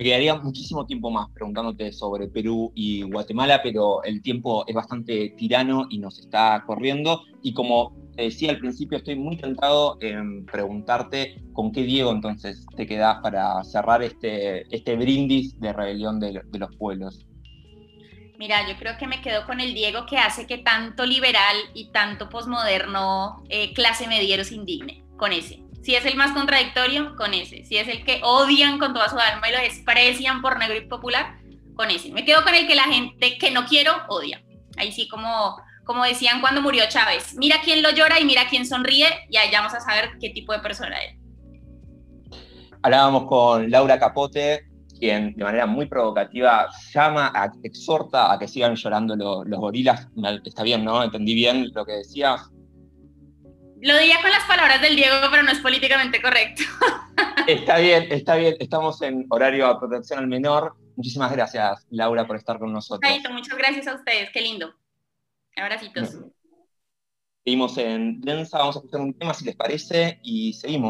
Me 0.00 0.04
quedaría 0.04 0.34
muchísimo 0.36 0.86
tiempo 0.86 1.10
más 1.10 1.28
preguntándote 1.28 1.92
sobre 1.92 2.26
Perú 2.26 2.72
y 2.74 3.02
Guatemala, 3.02 3.60
pero 3.62 4.02
el 4.02 4.22
tiempo 4.22 4.64
es 4.66 4.74
bastante 4.74 5.34
tirano 5.36 5.88
y 5.90 5.98
nos 5.98 6.18
está 6.18 6.64
corriendo. 6.66 7.22
Y 7.42 7.52
como 7.52 7.94
te 8.16 8.22
decía 8.22 8.48
al 8.48 8.60
principio, 8.60 8.96
estoy 8.96 9.16
muy 9.16 9.36
tentado 9.36 9.98
en 10.00 10.46
preguntarte 10.46 11.42
con 11.52 11.70
qué 11.70 11.82
Diego 11.82 12.12
entonces 12.12 12.64
te 12.78 12.86
quedás 12.86 13.18
para 13.20 13.62
cerrar 13.62 14.02
este, 14.02 14.74
este 14.74 14.96
brindis 14.96 15.60
de 15.60 15.70
rebelión 15.70 16.18
de, 16.18 16.32
los 16.32 16.76
pueblos. 16.76 17.26
Mira, 18.38 18.66
yo 18.66 18.78
creo 18.78 18.96
que 18.96 19.06
me 19.06 19.20
quedo 19.20 19.44
con 19.44 19.60
el 19.60 19.74
Diego 19.74 20.06
que 20.06 20.16
hace 20.16 20.46
que 20.46 20.56
tanto 20.56 21.04
liberal 21.04 21.56
y 21.74 21.92
tanto 21.92 22.30
posmoderno 22.30 23.44
eh, 23.50 23.74
clase 23.74 24.08
mediero 24.08 24.44
se 24.44 24.54
indigne, 24.54 25.04
con 25.18 25.30
ese. 25.32 25.62
Si 25.82 25.94
es 25.94 26.04
el 26.04 26.16
más 26.16 26.32
contradictorio, 26.32 27.16
con 27.16 27.32
ese. 27.32 27.64
Si 27.64 27.76
es 27.76 27.88
el 27.88 28.04
que 28.04 28.20
odian 28.22 28.78
con 28.78 28.92
toda 28.92 29.08
su 29.08 29.18
alma 29.18 29.48
y 29.48 29.52
lo 29.52 29.58
desprecian 29.58 30.42
por 30.42 30.58
negro 30.58 30.76
y 30.76 30.82
popular, 30.82 31.38
con 31.74 31.90
ese. 31.90 32.10
Me 32.10 32.24
quedo 32.24 32.42
con 32.44 32.54
el 32.54 32.66
que 32.66 32.74
la 32.74 32.84
gente 32.84 33.38
que 33.38 33.50
no 33.50 33.64
quiero 33.64 33.92
odia. 34.08 34.42
Ahí 34.76 34.92
sí, 34.92 35.08
como, 35.08 35.56
como 35.84 36.04
decían 36.04 36.40
cuando 36.40 36.60
murió 36.60 36.84
Chávez, 36.88 37.34
mira 37.36 37.56
quién 37.64 37.82
lo 37.82 37.90
llora 37.90 38.20
y 38.20 38.24
mira 38.24 38.46
quién 38.48 38.66
sonríe 38.66 39.08
y 39.30 39.36
ahí 39.36 39.50
vamos 39.52 39.74
a 39.74 39.80
saber 39.80 40.10
qué 40.20 40.30
tipo 40.30 40.52
de 40.52 40.58
persona 40.58 40.96
es. 40.98 41.16
Hablábamos 42.82 43.24
con 43.24 43.70
Laura 43.70 43.98
Capote, 43.98 44.66
quien 44.98 45.34
de 45.34 45.44
manera 45.44 45.66
muy 45.66 45.86
provocativa 45.86 46.68
llama, 46.92 47.32
exhorta 47.62 48.32
a 48.32 48.38
que 48.38 48.46
sigan 48.46 48.74
llorando 48.74 49.44
los 49.44 49.58
gorilas. 49.58 50.08
Está 50.44 50.62
bien, 50.62 50.84
¿no? 50.84 51.02
¿Entendí 51.02 51.34
bien 51.34 51.70
lo 51.74 51.84
que 51.84 51.92
decías? 51.92 52.50
Lo 53.82 53.98
diría 53.98 54.20
con 54.20 54.30
las 54.30 54.44
palabras 54.44 54.82
del 54.82 54.96
Diego, 54.96 55.16
pero 55.30 55.42
no 55.42 55.50
es 55.50 55.58
políticamente 55.60 56.20
correcto. 56.20 56.62
Está 57.46 57.78
bien, 57.78 58.06
está 58.10 58.36
bien. 58.36 58.54
Estamos 58.60 59.00
en 59.02 59.26
horario 59.30 59.66
de 59.68 59.78
protección 59.78 60.18
al 60.18 60.26
menor. 60.26 60.76
Muchísimas 60.96 61.32
gracias, 61.32 61.86
Laura, 61.90 62.26
por 62.26 62.36
estar 62.36 62.58
con 62.58 62.72
nosotros. 62.72 63.10
muchas 63.30 63.56
gracias 63.56 63.88
a 63.88 63.94
ustedes. 63.94 64.30
Qué 64.30 64.40
lindo. 64.40 64.72
Abracitos. 65.56 66.18
Seguimos 67.44 67.78
en 67.78 68.20
Densa, 68.20 68.58
vamos 68.58 68.76
a 68.76 68.78
escuchar 68.80 69.00
un 69.00 69.14
tema 69.14 69.32
si 69.34 69.44
les 69.46 69.56
parece 69.56 70.20
y 70.22 70.52
seguimos. 70.52 70.88